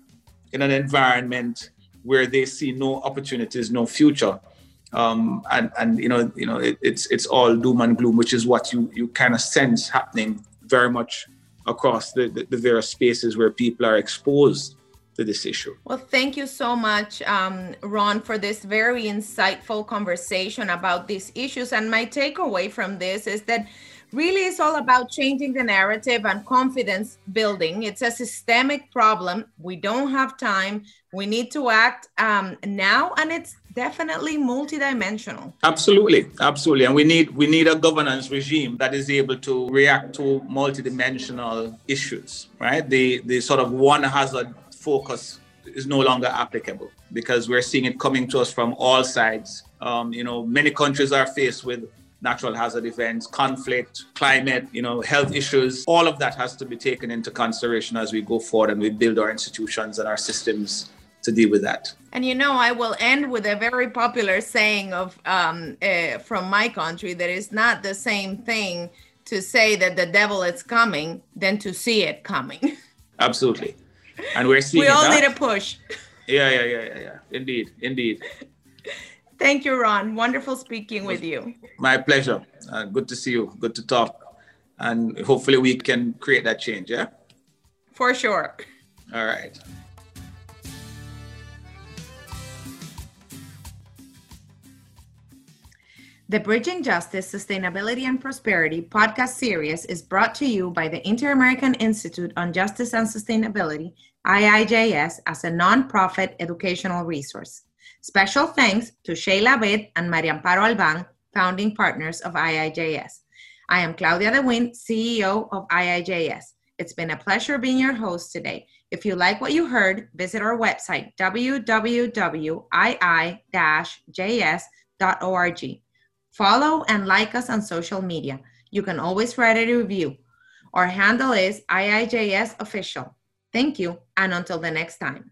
in 0.53 0.61
an 0.61 0.71
environment 0.71 1.71
where 2.03 2.25
they 2.25 2.45
see 2.45 2.71
no 2.71 3.01
opportunities 3.01 3.71
no 3.71 3.85
future. 3.85 4.39
Um, 4.93 5.43
and 5.51 5.71
and 5.79 5.99
you 5.99 6.07
know 6.07 6.31
you 6.35 6.45
know 6.45 6.57
it, 6.57 6.77
it's 6.81 7.07
it's 7.07 7.25
all 7.25 7.55
doom 7.55 7.81
and 7.81 7.97
gloom 7.97 8.15
which 8.15 8.31
is 8.31 8.45
what 8.45 8.71
you 8.71 8.91
you 8.93 9.07
kind 9.07 9.33
of 9.33 9.41
sense 9.41 9.89
happening 9.89 10.45
very 10.61 10.89
much 10.89 11.27
across 11.65 12.11
the, 12.13 12.27
the, 12.29 12.45
the 12.49 12.57
various 12.57 12.89
spaces 12.89 13.37
where 13.37 13.51
people 13.51 13.85
are 13.85 13.97
exposed 13.97 14.75
to 15.15 15.23
this 15.23 15.45
issue. 15.45 15.75
Well, 15.85 15.97
thank 15.97 16.35
you 16.35 16.47
so 16.47 16.75
much, 16.75 17.21
um, 17.23 17.75
Ron, 17.81 18.19
for 18.19 18.37
this 18.37 18.63
very 18.63 19.03
insightful 19.03 19.85
conversation 19.85 20.69
about 20.71 21.07
these 21.07 21.31
issues. 21.35 21.71
And 21.71 21.89
my 21.89 22.05
takeaway 22.05 22.71
from 22.71 22.97
this 22.97 23.27
is 23.27 23.43
that 23.43 23.67
really 24.11 24.41
it's 24.45 24.59
all 24.59 24.77
about 24.77 25.09
changing 25.09 25.53
the 25.53 25.63
narrative 25.63 26.25
and 26.25 26.45
confidence 26.45 27.19
building. 27.31 27.83
It's 27.83 28.01
a 28.01 28.11
systemic 28.11 28.91
problem. 28.91 29.45
We 29.59 29.75
don't 29.75 30.11
have 30.11 30.37
time. 30.37 30.83
We 31.13 31.25
need 31.25 31.51
to 31.51 31.69
act 31.69 32.07
um, 32.17 32.57
now, 32.65 33.13
and 33.17 33.31
it's 33.31 33.55
definitely 33.73 34.37
multidimensional. 34.37 35.53
Absolutely, 35.63 36.29
absolutely, 36.39 36.85
and 36.85 36.95
we 36.95 37.03
need 37.03 37.29
we 37.31 37.47
need 37.47 37.67
a 37.67 37.75
governance 37.75 38.29
regime 38.29 38.77
that 38.77 38.93
is 38.93 39.09
able 39.09 39.37
to 39.37 39.69
react 39.69 40.13
to 40.15 40.41
multidimensional 40.49 41.77
issues. 41.87 42.47
Right, 42.59 42.87
the 42.87 43.21
the 43.25 43.41
sort 43.41 43.59
of 43.59 43.71
one 43.71 44.03
hazard 44.03 44.53
focus 44.75 45.39
is 45.65 45.87
no 45.87 45.99
longer 45.99 46.27
applicable 46.27 46.91
because 47.13 47.47
we're 47.47 47.61
seeing 47.61 47.85
it 47.85 47.99
coming 47.99 48.27
to 48.27 48.39
us 48.39 48.51
from 48.51 48.75
all 48.77 49.03
sides. 49.03 49.63
Um, 49.81 50.13
you 50.13 50.23
know, 50.23 50.45
many 50.45 50.71
countries 50.71 51.11
are 51.11 51.27
faced 51.27 51.63
with 51.63 51.85
natural 52.21 52.55
hazard 52.55 52.85
events, 52.85 53.27
conflict, 53.27 54.05
climate, 54.15 54.65
you 54.71 54.81
know, 54.81 55.01
health 55.01 55.35
issues. 55.35 55.83
All 55.85 56.07
of 56.07 56.17
that 56.19 56.35
has 56.35 56.55
to 56.55 56.65
be 56.65 56.77
taken 56.77 57.11
into 57.11 57.29
consideration 57.29 57.97
as 57.97 58.13
we 58.13 58.21
go 58.21 58.39
forward 58.39 58.69
and 58.71 58.79
we 58.79 58.89
build 58.89 59.19
our 59.19 59.29
institutions 59.29 59.99
and 59.99 60.07
our 60.07 60.17
systems 60.17 60.89
to 61.23 61.31
deal 61.31 61.49
with 61.49 61.61
that. 61.63 61.93
And 62.11 62.25
you 62.25 62.35
know, 62.35 62.53
I 62.53 62.71
will 62.71 62.95
end 62.99 63.31
with 63.31 63.45
a 63.45 63.55
very 63.55 63.89
popular 63.89 64.41
saying 64.41 64.93
of 64.93 65.17
um, 65.25 65.77
uh, 65.81 66.19
from 66.19 66.49
my 66.49 66.69
country 66.69 67.13
that 67.13 67.29
is 67.29 67.51
not 67.51 67.83
the 67.83 67.95
same 67.95 68.37
thing 68.37 68.89
to 69.25 69.41
say 69.41 69.75
that 69.77 69.95
the 69.95 70.05
devil 70.05 70.43
is 70.43 70.61
coming 70.63 71.21
than 71.35 71.57
to 71.59 71.73
see 71.73 72.03
it 72.03 72.23
coming. 72.23 72.77
Absolutely, 73.19 73.75
and 74.35 74.47
we're 74.47 74.61
seeing. 74.61 74.83
we 74.83 74.89
all 74.89 75.09
need 75.09 75.23
a 75.23 75.31
push. 75.31 75.77
Yeah, 76.27 76.49
yeah, 76.49 76.63
yeah, 76.63 76.81
yeah, 76.83 76.99
yeah. 76.99 77.17
Indeed, 77.31 77.71
indeed. 77.81 78.23
Thank 79.39 79.65
you, 79.65 79.75
Ron. 79.75 80.15
Wonderful 80.15 80.55
speaking 80.55 81.03
with 81.03 81.23
you. 81.23 81.53
My 81.77 81.97
pleasure. 81.97 82.41
Uh, 82.71 82.85
good 82.85 83.07
to 83.09 83.15
see 83.15 83.31
you. 83.31 83.53
Good 83.59 83.75
to 83.75 83.85
talk. 83.85 84.37
And 84.79 85.19
hopefully 85.19 85.57
we 85.57 85.75
can 85.75 86.13
create 86.13 86.45
that 86.45 86.59
change, 86.59 86.89
yeah? 86.89 87.07
For 87.91 88.13
sure. 88.13 88.55
All 89.13 89.25
right. 89.25 89.59
The 96.33 96.39
Bridging 96.39 96.81
Justice, 96.81 97.31
Sustainability, 97.31 98.05
and 98.07 98.19
Prosperity 98.19 98.81
podcast 98.81 99.35
series 99.35 99.85
is 99.85 100.01
brought 100.01 100.33
to 100.33 100.47
you 100.47 100.71
by 100.71 100.87
the 100.87 101.07
Inter 101.07 101.31
American 101.31 101.75
Institute 101.75 102.33
on 102.35 102.51
Justice 102.51 102.95
and 102.95 103.07
Sustainability, 103.07 103.93
IIJS, 104.25 105.19
as 105.27 105.43
a 105.43 105.51
nonprofit 105.51 106.33
educational 106.39 107.03
resource. 107.03 107.65
Special 108.01 108.47
thanks 108.47 108.93
to 109.03 109.15
Sheila 109.15 109.57
Abed 109.57 109.89
and 109.95 110.09
Maria 110.09 110.33
Amparo 110.33 110.69
Alban, 110.69 111.05
founding 111.35 111.75
partners 111.75 112.19
of 112.21 112.33
IIJS. 112.33 113.19
I 113.69 113.81
am 113.81 113.93
Claudia 113.93 114.31
de 114.31 114.41
Windt, 114.41 114.75
CEO 114.75 115.47
of 115.51 115.67
IIJS. 115.67 116.45
It's 116.79 116.93
been 116.93 117.11
a 117.11 117.17
pleasure 117.17 117.59
being 117.59 117.77
your 117.77 117.93
host 117.93 118.31
today. 118.31 118.65
If 118.89 119.05
you 119.05 119.15
like 119.15 119.39
what 119.39 119.53
you 119.53 119.67
heard, 119.67 120.09
visit 120.15 120.41
our 120.41 120.57
website, 120.57 121.15
www.ii-js.org. 121.19 121.83
Follow 126.33 126.83
and 126.89 127.05
like 127.05 127.35
us 127.35 127.49
on 127.49 127.61
social 127.61 128.01
media. 128.01 128.39
You 128.71 128.81
can 128.81 128.99
always 128.99 129.37
write 129.37 129.57
a 129.57 129.71
review. 129.71 130.17
Our 130.73 130.87
handle 130.87 131.31
is 131.31 131.61
IIJS 131.69 132.55
Official. 132.59 133.15
Thank 133.51 133.77
you, 133.77 133.99
and 134.17 134.33
until 134.33 134.57
the 134.57 134.71
next 134.71 134.97
time. 134.97 135.29